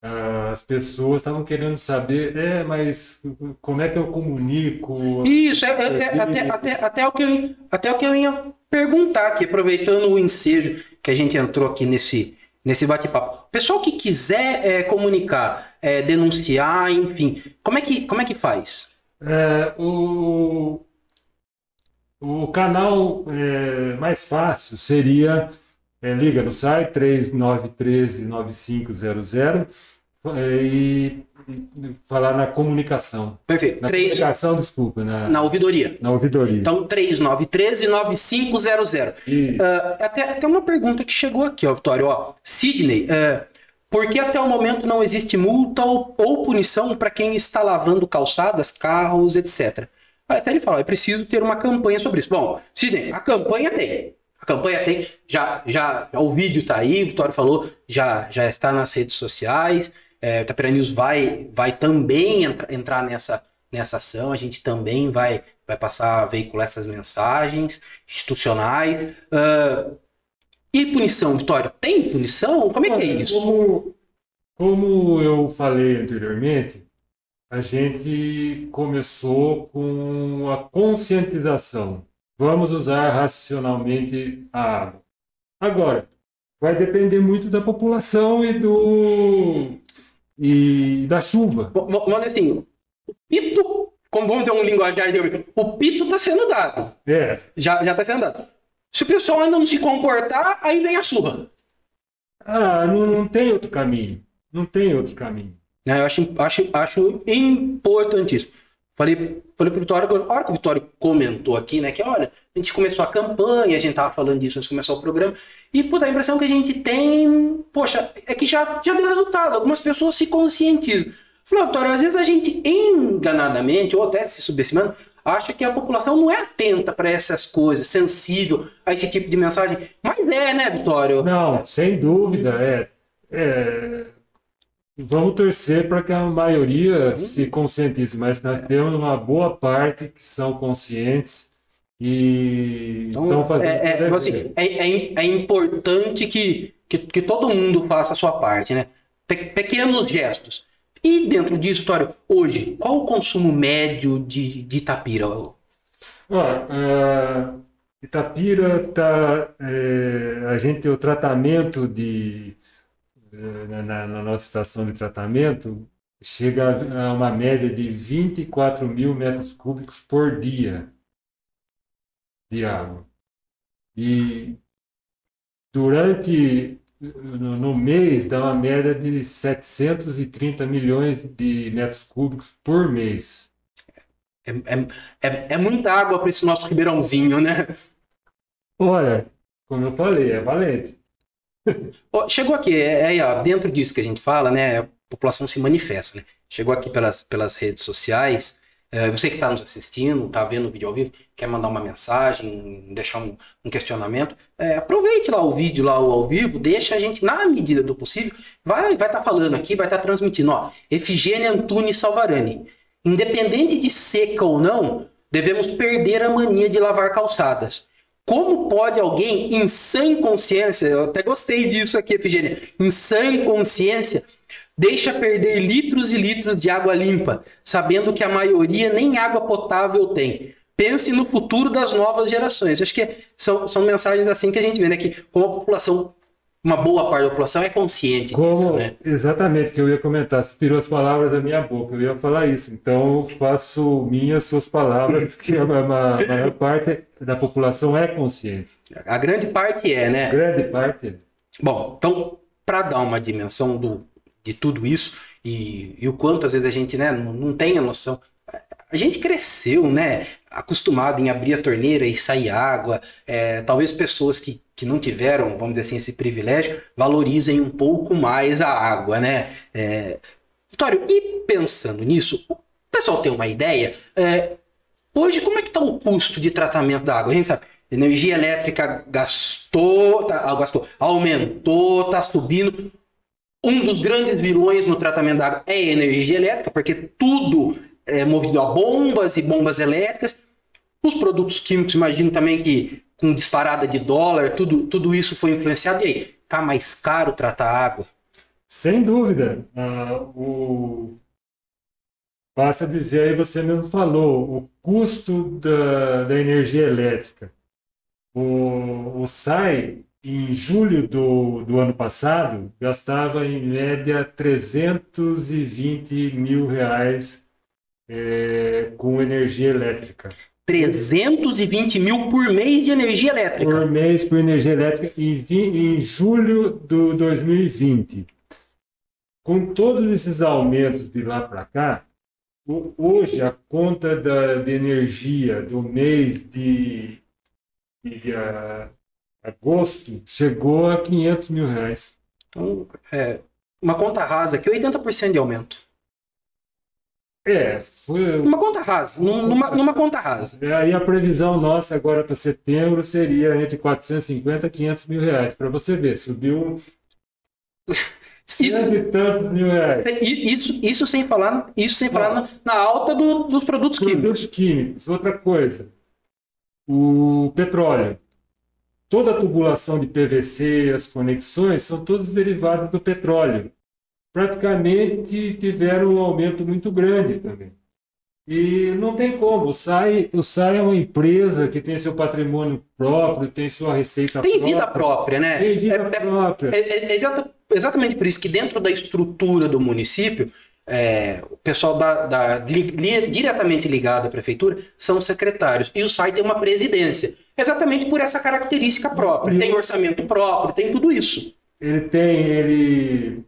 as 0.02 0.64
pessoas 0.64 1.20
estavam 1.20 1.44
querendo 1.44 1.76
saber, 1.76 2.36
é, 2.36 2.64
mas 2.64 3.22
como 3.60 3.80
é 3.80 3.88
que 3.88 3.96
eu 3.96 4.08
comunico? 4.08 5.24
Isso, 5.24 5.64
é, 5.64 5.68
é, 5.68 6.20
até, 6.20 6.40
até, 6.50 6.72
até, 6.72 7.06
o 7.06 7.12
que 7.12 7.22
eu, 7.22 7.54
até 7.70 7.92
o 7.92 7.98
que 7.98 8.04
eu 8.04 8.14
ia 8.16 8.52
perguntar 8.68 9.28
aqui, 9.28 9.44
aproveitando 9.44 10.10
o 10.10 10.18
ensejo 10.18 10.84
que 11.00 11.10
a 11.10 11.14
gente 11.14 11.36
entrou 11.36 11.70
aqui 11.70 11.86
nesse, 11.86 12.36
nesse 12.64 12.84
bate-papo. 12.84 13.48
Pessoal 13.52 13.80
que 13.80 13.92
quiser 13.92 14.66
é, 14.66 14.82
comunicar, 14.82 15.76
é, 15.80 16.02
denunciar, 16.02 16.90
enfim, 16.90 17.40
como 17.62 17.78
é 17.78 17.80
que, 17.80 18.04
como 18.04 18.20
é 18.20 18.24
que 18.24 18.34
faz? 18.34 18.88
É, 19.20 19.72
o, 19.78 20.80
o 22.20 22.48
canal 22.48 23.24
é, 23.28 23.94
mais 23.98 24.24
fácil 24.24 24.76
seria 24.76 25.48
é, 26.02 26.12
liga 26.12 26.42
no 26.42 26.50
site 26.50 26.90
3913 26.90 28.24
9500 28.24 29.34
é, 29.34 29.66
e, 30.62 31.24
falar 32.08 32.36
na 32.36 32.46
comunicação. 32.46 33.36
Perfeito. 33.46 33.82
Na 33.82 33.88
3... 33.88 34.04
comunicação, 34.04 34.54
desculpa. 34.54 35.02
Na, 35.02 35.28
na 35.28 35.42
ouvidoria. 35.42 35.96
Na 36.00 36.12
ouvidoria. 36.12 36.58
Então, 36.58 36.86
3913-9500. 36.86 39.12
Uh, 39.12 39.14
até, 39.98 40.30
até 40.30 40.46
uma 40.46 40.62
pergunta 40.62 41.02
que 41.04 41.12
chegou 41.12 41.42
aqui, 41.44 41.66
ó, 41.66 41.74
Vitório. 41.74 42.06
Ó, 42.06 42.34
Sidney, 42.42 43.06
uh, 43.06 43.44
por 43.90 44.08
que 44.08 44.20
até 44.20 44.40
o 44.40 44.48
momento 44.48 44.86
não 44.86 45.02
existe 45.02 45.36
multa 45.36 45.84
ou, 45.84 46.14
ou 46.16 46.44
punição 46.44 46.96
para 46.96 47.10
quem 47.10 47.34
está 47.34 47.60
lavando 47.62 48.06
calçadas, 48.06 48.70
carros, 48.70 49.34
etc? 49.36 49.88
Até 50.28 50.50
ele 50.50 50.60
fala, 50.60 50.80
é 50.80 50.84
preciso 50.84 51.26
ter 51.26 51.42
uma 51.42 51.56
campanha 51.56 51.98
sobre 51.98 52.20
isso. 52.20 52.30
Bom, 52.30 52.60
Sidney, 52.72 53.12
a 53.12 53.20
campanha 53.20 53.70
tem. 53.70 54.14
A 54.40 54.46
campanha 54.46 54.82
tem, 54.82 55.06
já, 55.28 55.62
já, 55.66 56.08
o 56.14 56.32
vídeo 56.32 56.60
está 56.60 56.78
aí, 56.78 57.04
o 57.04 57.06
Vitório 57.06 57.32
falou, 57.32 57.70
já, 57.86 58.28
já 58.28 58.48
está 58.48 58.72
nas 58.72 58.92
redes 58.92 59.14
sociais. 59.14 59.92
É, 60.22 60.42
o 60.42 60.46
Tapera 60.46 60.70
News 60.70 60.88
vai, 60.88 61.50
vai 61.52 61.76
também 61.76 62.44
entra, 62.44 62.72
entrar 62.72 63.02
nessa, 63.02 63.42
nessa 63.72 63.96
ação, 63.96 64.30
a 64.30 64.36
gente 64.36 64.62
também 64.62 65.10
vai, 65.10 65.42
vai 65.66 65.76
passar 65.76 66.22
a 66.22 66.26
veicular 66.26 66.66
essas 66.66 66.86
mensagens 66.86 67.80
institucionais. 68.06 69.16
Uh, 69.32 69.98
e 70.72 70.86
punição, 70.86 71.36
Vitória? 71.36 71.70
Tem 71.80 72.08
punição? 72.08 72.70
Como 72.70 72.86
é 72.86 72.90
que 72.90 73.02
é 73.02 73.04
isso? 73.04 73.34
Como, 73.34 73.94
como 74.54 75.20
eu 75.20 75.50
falei 75.50 75.96
anteriormente, 75.96 76.86
a 77.50 77.60
gente 77.60 78.68
começou 78.72 79.66
com 79.66 80.48
a 80.50 80.64
conscientização. 80.64 82.06
Vamos 82.38 82.72
usar 82.72 83.10
racionalmente 83.10 84.46
a 84.52 84.60
água. 84.60 85.02
Agora, 85.60 86.08
vai 86.60 86.74
depender 86.76 87.20
muito 87.20 87.50
da 87.50 87.60
população 87.60 88.44
e 88.44 88.52
do 88.52 89.78
e 90.38 91.06
da 91.08 91.20
chuva. 91.20 91.70
Vamos 91.74 92.26
assim, 92.26 92.64
o 93.06 93.14
pito, 93.28 93.92
como 94.10 94.26
vamos 94.28 94.44
dizer 94.44 94.56
um 94.56 94.62
linguajar 94.62 95.10
de 95.10 95.44
o 95.54 95.72
pito 95.76 96.04
está 96.04 96.18
sendo 96.18 96.48
dado. 96.48 96.94
É. 97.06 97.38
Já 97.56 97.82
está 97.82 98.04
sendo 98.04 98.20
dado. 98.20 98.46
Se 98.92 99.04
o 99.04 99.06
pessoal 99.06 99.40
ainda 99.40 99.58
não 99.58 99.66
se 99.66 99.78
comportar, 99.78 100.58
aí 100.62 100.82
vem 100.82 100.96
a 100.96 101.02
chuva. 101.02 101.50
Ah, 102.44 102.86
não, 102.86 103.06
não 103.06 103.28
tem 103.28 103.52
outro 103.52 103.70
caminho. 103.70 104.22
Não 104.52 104.66
tem 104.66 104.94
outro 104.94 105.14
caminho. 105.14 105.56
É, 105.86 105.98
eu 105.98 106.06
acho, 106.06 106.34
acho, 106.38 106.68
acho 106.72 107.22
importantíssimo. 107.26 108.52
Falei, 108.94 109.42
falei 109.56 109.70
pro 109.70 109.80
Vitório, 109.80 110.08
a 110.28 110.32
hora 110.32 110.44
que 110.44 110.50
o 110.50 110.54
Vitório 110.54 110.86
comentou 110.98 111.56
aqui, 111.56 111.80
né, 111.80 111.90
que 111.90 112.02
olha, 112.02 112.30
a 112.54 112.58
gente 112.58 112.74
começou 112.74 113.02
a 113.02 113.08
campanha, 113.08 113.76
a 113.76 113.80
gente 113.80 113.94
tava 113.94 114.12
falando 114.12 114.38
disso 114.38 114.58
antes 114.58 114.68
de 114.68 114.68
começar 114.68 114.92
o 114.92 115.00
programa, 115.00 115.32
e 115.72 115.82
puta, 115.82 116.04
a 116.04 116.10
impressão 116.10 116.38
que 116.38 116.44
a 116.44 116.48
gente 116.48 116.74
tem, 116.74 117.64
poxa, 117.72 118.10
é 118.26 118.34
que 118.34 118.44
já, 118.44 118.82
já 118.84 118.92
deu 118.92 119.08
resultado, 119.08 119.54
algumas 119.54 119.80
pessoas 119.80 120.14
se 120.14 120.26
conscientizam. 120.26 121.10
Falei, 121.44 121.66
Vitório, 121.66 121.92
às 121.92 122.00
vezes 122.02 122.16
a 122.16 122.22
gente 122.22 122.62
enganadamente, 122.66 123.96
ou 123.96 124.02
até 124.02 124.26
se 124.26 124.42
subestimando, 124.42 124.94
acha 125.24 125.52
que 125.52 125.64
a 125.64 125.72
população 125.72 126.16
não 126.16 126.30
é 126.30 126.42
atenta 126.42 126.92
para 126.92 127.10
essas 127.10 127.46
coisas, 127.46 127.86
sensível 127.86 128.66
a 128.84 128.92
esse 128.92 129.08
tipo 129.10 129.28
de 129.28 129.36
mensagem. 129.36 129.88
Mas 130.02 130.18
é, 130.18 130.52
né, 130.52 130.70
Vitório? 130.70 131.22
Não, 131.22 131.64
sem 131.64 131.98
dúvida. 131.98 132.50
É, 132.60 132.88
é... 133.30 134.06
Vamos 134.96 135.34
torcer 135.34 135.88
para 135.88 136.02
que 136.02 136.12
a 136.12 136.24
maioria 136.24 137.10
uhum. 137.10 137.16
se 137.16 137.46
conscientize, 137.46 138.16
mas 138.16 138.42
nós 138.42 138.60
temos 138.60 138.94
uma 138.94 139.16
boa 139.16 139.56
parte 139.56 140.08
que 140.08 140.22
são 140.22 140.54
conscientes 140.54 141.50
e 141.98 143.06
então, 143.08 143.24
estão 143.24 143.46
fazendo. 143.46 143.68
É, 143.68 144.02
é, 144.02 144.08
assim, 144.08 144.52
é, 144.54 144.64
é, 144.64 145.14
é, 145.14 145.24
importante 145.24 146.26
que, 146.26 146.74
que, 146.88 146.98
que 146.98 147.22
todo 147.22 147.48
mundo 147.48 147.86
faça 147.86 148.12
a 148.12 148.16
sua 148.16 148.32
parte, 148.32 148.74
né? 148.74 148.88
Pe 149.26 149.36
pequenos 149.36 150.08
gestos. 150.08 150.66
E 151.02 151.26
dentro 151.26 151.56
disso, 151.56 151.80
Vitório, 151.80 152.14
hoje, 152.28 152.76
qual 152.78 152.98
o 152.98 153.06
consumo 153.06 153.50
médio 153.50 154.18
de, 154.18 154.62
de 154.62 154.78
Itapira? 154.78 155.26
Olha, 155.26 155.54
Itapira 158.02 158.80
tá, 158.88 159.48
é, 159.60 160.46
a 160.48 160.58
gente 160.58 160.88
o 160.88 160.96
tratamento 160.96 161.88
de 161.88 162.56
na, 163.32 164.06
na, 164.06 164.22
nossa 164.22 164.44
estação 164.44 164.86
de 164.86 164.92
tratamento 164.92 165.88
chega 166.22 167.08
a 167.08 167.12
uma 167.12 167.30
média 167.30 167.72
de 167.72 167.88
24 167.88 168.86
mil 168.86 169.14
metros 169.14 169.52
cúbicos 169.52 169.98
por 170.00 170.38
dia 170.38 170.92
de 172.50 172.64
água. 172.64 173.06
E 173.96 174.56
durante 175.72 176.78
no, 177.00 177.56
no 177.56 177.74
mês 177.76 178.26
dá 178.26 178.38
uma 178.38 178.54
média 178.54 178.94
de 178.94 179.24
730 179.24 180.66
milhões 180.66 181.24
de 181.24 181.70
metros 181.72 182.04
cúbicos 182.04 182.52
por 182.62 182.90
mês. 182.90 183.50
É, 184.44 184.50
é, 184.50 185.28
é, 185.28 185.54
é 185.54 185.56
muita 185.56 185.92
água 185.92 186.18
para 186.18 186.30
esse 186.30 186.44
nosso 186.44 186.66
ribeirãozinho, 186.66 187.40
né? 187.40 187.66
Olha, 188.78 189.26
como 189.68 189.86
eu 189.86 189.96
falei, 189.96 190.32
é 190.32 190.40
valente. 190.40 191.01
Chegou 192.28 192.54
aqui, 192.54 192.74
é, 192.74 193.16
é, 193.16 193.24
ó, 193.24 193.42
dentro 193.42 193.70
disso 193.70 193.94
que 193.94 194.00
a 194.00 194.04
gente 194.04 194.20
fala, 194.20 194.50
né? 194.50 194.80
A 194.80 194.88
população 195.08 195.46
se 195.46 195.60
manifesta, 195.60 196.18
né? 196.18 196.24
Chegou 196.48 196.74
aqui 196.74 196.90
pelas, 196.90 197.22
pelas 197.22 197.56
redes 197.56 197.84
sociais, 197.84 198.58
é, 198.94 199.10
você 199.10 199.30
que 199.30 199.36
está 199.36 199.50
nos 199.50 199.62
assistindo, 199.62 200.26
está 200.26 200.44
vendo 200.44 200.68
o 200.68 200.70
vídeo 200.70 200.86
ao 200.86 200.92
vivo, 200.92 201.10
quer 201.34 201.46
mandar 201.46 201.68
uma 201.68 201.80
mensagem, 201.80 202.92
deixar 202.92 203.20
um, 203.20 203.38
um 203.64 203.70
questionamento, 203.70 204.36
é, 204.58 204.76
aproveite 204.76 205.30
lá 205.30 205.40
o 205.42 205.54
vídeo 205.54 205.82
lá 205.82 205.92
ao 205.94 206.28
vivo, 206.28 206.58
deixa 206.58 206.94
a 206.94 207.00
gente, 207.00 207.24
na 207.24 207.46
medida 207.46 207.82
do 207.82 207.94
possível, 207.94 208.32
vai 208.62 208.94
vai 208.96 209.08
estar 209.08 209.20
tá 209.20 209.24
falando 209.24 209.54
aqui, 209.54 209.74
vai 209.74 209.86
estar 209.86 209.96
tá 209.96 210.02
transmitindo. 210.02 210.50
Ó, 210.50 210.70
Efigênia 210.90 211.50
Antunes 211.50 211.96
Salvarani. 211.96 212.66
Independente 213.02 213.80
de 213.80 213.88
seca 213.88 214.44
ou 214.44 214.60
não, 214.60 215.08
devemos 215.30 215.66
perder 215.66 216.22
a 216.22 216.28
mania 216.28 216.68
de 216.68 216.78
lavar 216.78 217.12
calçadas. 217.12 217.86
Como 218.26 218.68
pode 218.68 219.00
alguém 219.00 219.54
em 219.56 219.66
sã 219.66 220.16
consciência, 220.20 220.86
eu 220.86 221.04
até 221.04 221.22
gostei 221.22 221.68
disso 221.68 221.98
aqui, 221.98 222.14
Efigênia, 222.14 222.62
em 222.78 222.90
sã 222.90 223.44
consciência, 223.44 224.24
Deixa 224.76 225.12
perder 225.12 225.60
litros 225.60 226.12
e 226.12 226.16
litros 226.16 226.58
de 226.58 226.70
água 226.70 226.94
limpa, 226.94 227.44
sabendo 227.62 228.12
que 228.12 228.24
a 228.24 228.28
maioria 228.28 228.92
nem 228.92 229.18
água 229.18 229.42
potável 229.42 230.08
tem. 230.08 230.54
Pense 230.74 231.12
no 231.12 231.26
futuro 231.26 231.68
das 231.68 231.92
novas 231.92 232.30
gerações. 232.30 232.80
Acho 232.80 232.94
que 232.94 233.16
são, 233.36 233.68
são 233.68 233.82
mensagens 233.82 234.26
assim 234.26 234.50
que 234.50 234.58
a 234.58 234.62
gente 234.62 234.80
vê, 234.80 234.88
né? 234.88 234.96
Que 234.96 235.22
como 235.30 235.44
a 235.44 235.48
população, 235.50 236.14
uma 236.64 236.76
boa 236.76 237.10
parte 237.10 237.24
da 237.24 237.30
população 237.30 237.62
é 237.62 237.68
consciente. 237.68 238.32
Como, 238.34 238.76
né? 238.76 238.94
Exatamente, 239.04 239.72
que 239.72 239.80
eu 239.80 239.88
ia 239.88 239.98
comentar. 239.98 240.44
Você 240.44 240.56
tirou 240.56 240.78
as 240.78 240.86
palavras 240.86 241.32
da 241.32 241.40
minha 241.40 241.60
boca, 241.60 241.94
eu 241.94 242.00
ia 242.00 242.16
falar 242.16 242.46
isso. 242.46 242.72
Então, 242.72 243.28
eu 243.28 243.38
faço 243.38 244.06
minhas 244.10 244.44
suas 244.44 244.68
palavras, 244.68 245.34
que 245.36 245.56
a, 245.56 245.62
a 245.62 245.66
maior 245.66 246.52
parte 246.52 247.00
da 247.20 247.34
população 247.34 247.96
é 247.96 248.06
consciente. 248.06 248.78
A 249.04 249.18
grande 249.18 249.46
parte 249.48 249.92
é, 249.92 250.08
né? 250.08 250.28
A 250.28 250.30
grande 250.30 250.64
parte 250.64 251.06
é. 251.08 251.14
Bom, 251.60 251.96
então, 251.98 252.38
para 252.64 252.82
dar 252.82 253.00
uma 253.00 253.20
dimensão 253.20 253.76
do, 253.76 254.06
de 254.44 254.54
tudo 254.54 254.86
isso 254.86 255.16
e, 255.44 255.96
e, 256.00 256.08
o 256.08 256.12
quanto 256.12 256.46
às 256.46 256.52
vezes 256.52 256.66
a 256.66 256.70
gente 256.70 256.96
né, 256.96 257.10
não, 257.10 257.32
não 257.32 257.56
tem 257.56 257.76
a 257.76 257.82
noção. 257.82 258.20
A 258.90 258.96
gente 258.96 259.18
cresceu, 259.18 259.90
né? 259.90 260.26
Acostumado 260.50 261.20
em 261.20 261.30
abrir 261.30 261.54
a 261.54 261.62
torneira 261.62 262.06
e 262.06 262.14
sair 262.14 262.50
água. 262.50 263.00
É, 263.26 263.62
talvez 263.62 263.90
pessoas 263.90 264.38
que, 264.38 264.60
que 264.74 264.86
não 264.86 264.98
tiveram, 264.98 265.56
vamos 265.58 265.74
dizer 265.74 265.82
assim, 265.82 265.96
esse 265.96 266.12
privilégio, 266.14 266.80
valorizem 266.96 267.60
um 267.60 267.70
pouco 267.70 268.14
mais 268.14 268.60
a 268.60 268.68
água, 268.68 269.20
né? 269.20 269.52
É, 269.72 270.18
Vitório, 270.72 271.04
e 271.06 271.40
pensando 271.46 272.02
nisso, 272.02 272.46
o 272.48 272.56
pessoal 272.90 273.20
tem 273.20 273.30
uma 273.30 273.46
ideia. 273.46 273.94
É, 274.16 274.52
hoje, 275.14 275.42
como 275.42 275.58
é 275.58 275.62
que 275.62 275.68
está 275.68 275.80
o 275.80 275.98
custo 275.98 276.40
de 276.40 276.50
tratamento 276.50 277.04
da 277.04 277.18
água? 277.18 277.30
A 277.30 277.34
gente 277.34 277.46
sabe, 277.46 277.66
energia 277.90 278.34
elétrica 278.34 279.04
gastou, 279.06 280.24
tá, 280.24 280.38
gastou 280.54 280.88
aumentou, 280.98 282.06
está 282.06 282.22
subindo. 282.22 282.90
Um 283.62 283.84
dos 283.84 284.00
grandes 284.00 284.40
vilões 284.40 284.86
no 284.86 284.96
tratamento 284.96 285.38
da 285.38 285.46
água 285.46 285.62
é 285.66 285.74
a 285.74 285.92
energia 285.92 286.36
elétrica, 286.36 286.70
porque 286.70 286.94
tudo 286.94 287.76
é 288.06 288.24
movido 288.24 288.58
a 288.58 288.72
bombas 288.72 289.36
e 289.36 289.42
bombas 289.42 289.78
elétricas. 289.78 290.40
Os 291.02 291.14
produtos 291.14 291.60
químicos, 291.60 291.94
imagino 291.94 292.30
também 292.30 292.62
que 292.62 293.02
com 293.22 293.32
disparada 293.32 293.86
de 293.86 294.00
dólar, 294.00 294.56
tudo, 294.56 294.88
tudo 294.88 295.14
isso 295.14 295.36
foi 295.36 295.52
influenciado. 295.52 296.04
E 296.04 296.08
aí, 296.08 296.24
tá 296.48 296.60
mais 296.60 296.92
caro 296.92 297.32
tratar 297.32 297.70
água? 297.70 298.04
Sem 298.66 299.00
dúvida. 299.00 299.64
Uh, 299.76 300.40
o... 300.40 301.20
Basta 302.56 302.84
dizer 302.84 303.28
aí, 303.28 303.36
você 303.36 303.62
mesmo 303.62 303.88
falou, 303.88 304.58
o 304.58 304.68
custo 304.82 305.56
da, 305.60 306.24
da 306.24 306.38
energia 306.38 306.88
elétrica. 306.88 307.52
O, 308.34 309.22
o 309.22 309.26
SAI 309.28 310.04
em 310.24 310.52
julho 310.52 311.06
do, 311.06 311.64
do 311.64 311.78
ano 311.78 311.94
passado, 311.94 312.72
gastava 312.80 313.46
em 313.46 313.64
média 313.64 314.24
320 314.24 316.32
mil 316.32 316.66
reais 316.66 317.46
é, 318.08 318.92
com 318.96 319.22
energia 319.22 319.70
elétrica. 319.70 320.30
320 320.72 322.00
mil 322.00 322.30
por 322.30 322.50
mês 322.50 322.86
de 322.86 322.92
energia 322.92 323.30
elétrica. 323.30 323.70
Por 323.70 323.90
mês 323.90 324.24
por 324.24 324.38
energia 324.38 324.72
elétrica 324.72 325.12
em, 325.20 325.44
em 325.50 326.00
julho 326.00 326.80
de 326.88 327.14
2020. 327.14 328.26
Com 329.44 329.74
todos 329.74 330.08
esses 330.10 330.40
aumentos 330.40 331.10
de 331.10 331.22
lá 331.22 331.42
para 331.42 331.66
cá, 331.66 332.06
hoje 332.96 333.42
a 333.42 333.50
conta 333.68 334.16
da, 334.16 334.54
de 334.54 334.72
energia 334.72 335.60
do 335.60 335.82
mês 335.82 336.48
de, 336.48 337.18
de, 338.02 338.18
de 338.20 338.32
agosto, 339.42 340.22
chegou 340.24 340.90
a 340.90 341.02
500 341.02 341.48
mil 341.50 341.66
reais. 341.66 342.14
Então, 342.48 342.86
é, 343.10 343.40
uma 343.80 343.94
conta 343.94 344.24
rasa 344.24 344.56
aqui, 344.56 344.70
80% 344.70 345.32
de 345.32 345.38
aumento. 345.38 345.82
É, 347.44 347.80
foi. 347.80 348.38
Uma 348.38 348.56
conta 348.56 348.80
rasa, 348.82 349.20
numa, 349.20 349.70
numa 349.72 349.92
conta 349.92 350.20
rasa. 350.20 350.58
É, 350.60 350.72
aí 350.72 350.92
a 350.92 351.00
previsão 351.00 351.60
nossa 351.60 351.96
agora 351.96 352.22
para 352.22 352.36
setembro 352.36 353.02
seria 353.02 353.60
entre 353.60 353.76
450 353.76 354.66
e 354.66 354.70
500 354.70 355.06
mil 355.06 355.20
reais. 355.20 355.54
Para 355.54 355.68
você 355.68 355.96
ver, 355.96 356.16
subiu. 356.16 356.80
E 358.60 359.02
tantos 359.10 359.50
mil 359.50 359.66
reais. 359.66 360.04
Isso, 360.20 360.78
isso 360.82 361.06
sem 361.06 361.26
falar, 361.26 361.72
isso 361.76 361.94
sem 361.94 362.08
falar 362.08 362.34
na, 362.34 362.48
na, 362.64 362.74
alta 362.74 363.14
do, 363.14 363.44
dos 363.44 363.64
produtos, 363.64 363.98
produtos 363.98 364.46
químicos. 364.46 364.46
químicos. 364.46 365.08
Outra 365.08 365.36
coisa, 365.36 365.88
o 366.86 367.52
petróleo. 367.56 368.18
Toda 369.08 369.32
a 369.32 369.38
tubulação 369.38 369.98
de 369.98 370.06
PVC, 370.06 370.92
as 370.94 371.06
conexões, 371.06 371.82
são 371.82 372.04
todos 372.04 372.32
derivados 372.32 372.88
do 372.88 372.98
petróleo. 372.98 373.70
Praticamente 374.32 375.54
tiveram 375.54 376.14
um 376.14 376.18
aumento 376.18 376.64
muito 376.64 376.90
grande 376.90 377.38
também. 377.38 377.72
E 378.46 378.90
não 378.98 379.14
tem 379.14 379.38
como. 379.38 379.66
O 379.66 379.72
SAI, 379.72 380.28
o 380.34 380.42
SAI 380.42 380.78
é 380.78 380.82
uma 380.82 380.96
empresa 380.96 381.68
que 381.68 381.80
tem 381.80 381.98
seu 381.98 382.14
patrimônio 382.14 382.82
próprio, 382.96 383.48
tem 383.48 383.68
sua 383.68 383.94
receita 383.94 384.40
tem 384.40 384.52
própria. 384.52 384.64
Tem 384.64 384.74
vida 384.74 384.86
própria, 384.86 385.40
né? 385.40 385.58
Tem 385.58 385.78
vida 385.78 385.94
é, 385.94 386.20
própria. 386.20 386.70
É, 386.74 386.80
é, 386.80 387.16
é, 387.16 387.44
exatamente 387.70 388.16
por 388.16 388.26
isso 388.26 388.40
que 388.40 388.48
dentro 388.48 388.80
da 388.80 388.90
estrutura 388.90 389.68
do 389.68 389.78
município, 389.78 390.50
é, 390.86 391.40
o 391.48 391.56
pessoal 391.56 391.96
da, 391.96 392.26
da 392.26 392.58
li, 392.58 392.82
li, 392.82 393.28
diretamente 393.28 393.86
ligado 393.86 394.26
à 394.26 394.30
prefeitura 394.30 394.78
são 394.98 395.20
secretários. 395.20 395.92
E 395.94 396.02
o 396.02 396.10
SAI 396.10 396.32
tem 396.32 396.42
uma 396.42 396.58
presidência. 396.58 397.34
Exatamente 397.56 398.06
por 398.06 398.20
essa 398.20 398.40
característica 398.40 399.08
própria. 399.10 399.54
E 399.54 399.58
tem 399.58 399.72
orçamento 399.72 400.24
próprio, 400.24 400.74
tem 400.74 400.90
tudo 400.90 401.12
isso. 401.12 401.54
Ele 401.80 402.00
tem, 402.00 402.46
ele, 402.46 403.44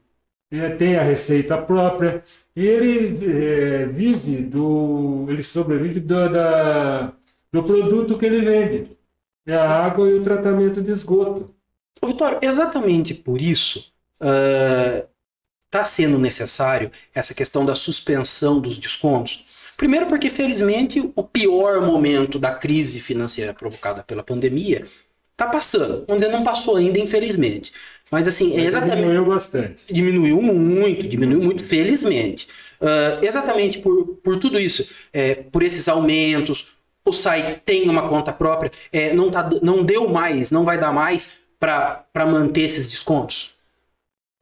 ele 0.59 0.75
tem 0.77 0.97
a 0.97 1.03
receita 1.03 1.57
própria 1.59 2.23
e 2.55 2.67
ele 2.67 3.19
é, 3.27 3.87
vive 3.87 4.43
do. 4.43 5.27
ele 5.29 5.43
sobrevive 5.43 6.01
do, 6.01 6.29
da, 6.29 7.13
do 7.53 7.63
produto 7.63 8.19
que 8.19 8.27
ele 8.27 8.41
vende. 8.41 8.97
É 9.47 9.55
a 9.55 9.85
água 9.85 10.09
e 10.09 10.15
o 10.15 10.23
tratamento 10.23 10.81
de 10.81 10.91
esgoto. 10.91 11.55
Vitório, 12.05 12.39
exatamente 12.43 13.15
por 13.15 13.41
isso. 13.41 13.93
Uh, 14.21 15.07
está 15.65 15.85
sendo 15.85 16.19
necessário 16.19 16.91
essa 17.15 17.35
questão 17.35 17.67
da 17.67 17.75
suspensão 17.75 18.61
dos 18.61 18.79
descontos? 18.79 19.73
Primeiro, 19.77 20.07
porque 20.07 20.31
felizmente 20.31 21.13
o 21.17 21.23
pior 21.23 21.83
momento 21.83 22.39
da 22.39 22.55
crise 22.55 23.01
financeira 23.01 23.53
provocada 23.53 24.03
pela 24.03 24.23
pandemia 24.23 24.87
está 25.35 25.49
passando, 25.49 26.05
onde 26.09 26.27
não 26.29 26.45
passou 26.45 26.77
ainda, 26.77 26.99
infelizmente. 26.99 27.73
Mas 28.11 28.27
assim, 28.29 28.57
é 28.57 28.63
exatamente. 28.63 28.97
Diminuiu 28.97 29.27
bastante. 29.27 29.93
Diminuiu 29.93 30.41
muito, 30.41 31.09
diminuiu 31.09 31.43
muito, 31.43 31.65
felizmente. 31.65 32.49
Uh, 32.81 33.25
exatamente 33.25 33.79
por, 33.79 34.17
por 34.23 34.39
tudo 34.39 34.59
isso, 34.59 34.89
é, 35.13 35.35
por 35.35 35.63
esses 35.63 35.89
aumentos, 35.89 36.75
o 37.05 37.13
SAI 37.13 37.61
tem 37.65 37.89
uma 37.89 38.09
conta 38.09 38.33
própria, 38.33 38.71
é, 38.93 39.13
não, 39.13 39.31
tá, 39.31 39.49
não 39.63 39.85
deu 39.85 40.09
mais, 40.09 40.51
não 40.51 40.65
vai 40.65 40.79
dar 40.79 40.93
mais 40.93 41.41
para 41.59 42.27
manter 42.27 42.63
esses 42.63 42.89
descontos? 42.89 43.57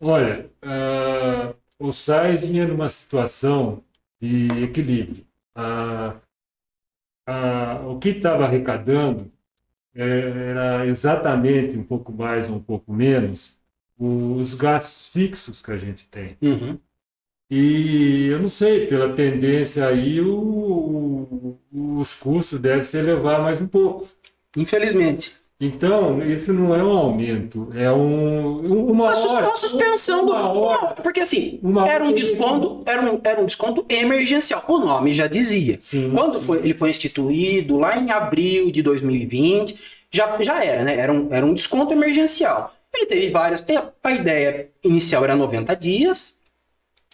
Olha, 0.00 0.50
uh, 0.64 1.54
o 1.78 1.92
SAI 1.92 2.36
vinha 2.36 2.66
numa 2.66 2.88
situação 2.88 3.82
de 4.20 4.64
equilíbrio. 4.64 5.24
Uh, 5.56 6.18
uh, 7.28 7.90
o 7.90 7.98
que 7.98 8.10
estava 8.10 8.44
arrecadando 8.44 9.30
era 9.94 10.86
exatamente 10.86 11.76
um 11.76 11.84
pouco 11.84 12.12
mais 12.12 12.48
ou 12.48 12.56
um 12.56 12.62
pouco 12.62 12.92
menos 12.92 13.56
os 13.98 14.54
gastos 14.54 15.08
fixos 15.08 15.60
que 15.60 15.70
a 15.70 15.76
gente 15.76 16.06
tem. 16.08 16.36
Uhum. 16.42 16.78
E 17.50 18.28
eu 18.28 18.38
não 18.38 18.48
sei, 18.48 18.86
pela 18.86 19.14
tendência 19.14 19.86
aí, 19.86 20.20
o, 20.20 21.58
o, 21.70 21.98
os 21.98 22.14
custos 22.14 22.58
devem 22.58 22.82
se 22.82 22.96
elevar 22.96 23.42
mais 23.42 23.60
um 23.60 23.66
pouco. 23.66 24.08
Infelizmente. 24.56 25.36
Então, 25.64 26.20
isso 26.26 26.52
não 26.52 26.74
é 26.74 26.82
um 26.82 26.90
aumento, 26.90 27.68
é 27.72 27.88
um, 27.92 28.56
uma, 28.56 28.92
uma, 28.92 29.32
hora, 29.32 29.46
uma 29.46 29.56
suspensão 29.56 30.26
do. 30.26 30.32
Uma 30.32 30.88
porque 30.88 31.20
assim, 31.20 31.60
era 31.86 32.02
um 32.02 32.12
desconto, 32.12 32.82
era 32.84 33.00
um, 33.00 33.20
era 33.22 33.40
um 33.40 33.46
desconto 33.46 33.86
emergencial. 33.88 34.64
O 34.66 34.78
nome 34.78 35.12
já 35.12 35.28
dizia. 35.28 35.78
Sim, 35.80 36.10
Quando 36.12 36.40
sim. 36.40 36.46
Foi, 36.46 36.58
ele 36.58 36.74
foi 36.74 36.90
instituído, 36.90 37.78
lá 37.78 37.96
em 37.96 38.10
abril 38.10 38.72
de 38.72 38.82
2020, 38.82 39.78
já, 40.10 40.42
já 40.42 40.64
era, 40.64 40.82
né? 40.82 40.96
Era 40.96 41.12
um, 41.12 41.28
era 41.32 41.46
um 41.46 41.54
desconto 41.54 41.92
emergencial. 41.92 42.74
Ele 42.92 43.06
teve 43.06 43.30
várias. 43.30 43.64
A 44.02 44.10
ideia 44.10 44.68
inicial 44.82 45.22
era 45.22 45.36
90 45.36 45.76
dias, 45.76 46.34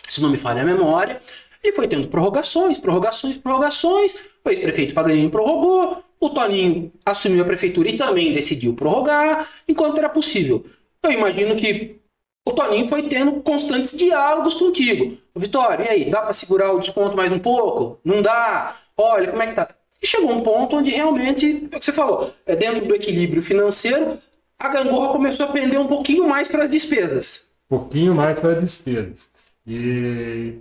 se 0.09 0.23
não 0.23 0.31
me 0.31 0.39
falha 0.39 0.63
a 0.63 0.65
memória. 0.65 1.21
Ele 1.63 1.75
foi 1.75 1.87
tendo 1.87 2.09
prorrogações, 2.09 2.79
prorrogações, 2.79 3.37
prorrogações. 3.37 4.15
O 4.43 4.49
ex-prefeito 4.49 4.95
Paganini 4.95 5.29
prorrogou. 5.29 6.03
O 6.21 6.31
Toninho 6.31 6.93
assumiu 7.05 7.43
a 7.43 7.47
prefeitura 7.47 7.89
e 7.89 7.97
também 7.97 8.33
decidiu 8.33 8.75
prorrogar 8.75 9.49
enquanto 9.69 9.99
era 9.99 10.09
possível. 10.09 10.65
Eu 11.03 11.13
imagino 11.13 11.55
que 11.57 12.01
o 12.47 12.53
Toninho 12.53 12.89
foi 12.89 13.09
tendo 13.09 13.41
constantes 13.43 13.97
diálogos 13.97 14.55
contigo. 14.55 15.19
Vitória, 15.37 15.85
e 15.85 15.89
aí, 15.89 16.11
dá 16.11 16.23
para 16.23 16.33
segurar 16.33 16.73
o 16.73 16.81
desconto 16.81 17.17
mais 17.17 17.31
um 17.31 17.39
pouco? 17.39 18.01
Não 18.05 18.23
dá? 18.23 18.77
Olha, 18.97 19.29
como 19.29 19.43
é 19.43 19.47
que 19.47 19.53
tá? 19.55 19.69
E 20.03 20.07
chegou 20.07 20.31
um 20.31 20.43
ponto 20.43 20.77
onde 20.77 20.91
realmente, 20.91 21.69
é 21.71 21.77
o 21.77 21.79
que 21.79 21.85
você 21.85 21.93
falou, 21.93 22.33
é 22.47 22.57
dentro 22.57 22.87
do 22.87 22.95
equilíbrio 22.95 23.43
financeiro, 23.43 24.19
a 24.59 24.69
gangorra 24.69 25.13
começou 25.13 25.47
a 25.47 25.53
pender 25.53 25.79
um 25.79 25.87
pouquinho 25.87 26.27
mais 26.29 26.49
para 26.49 26.65
as 26.65 26.71
despesas. 26.71 27.47
Um 27.71 27.79
pouquinho 27.79 28.15
mais 28.15 28.39
para 28.39 28.55
as 28.55 28.61
despesas. 28.61 29.31
E, 29.67 30.55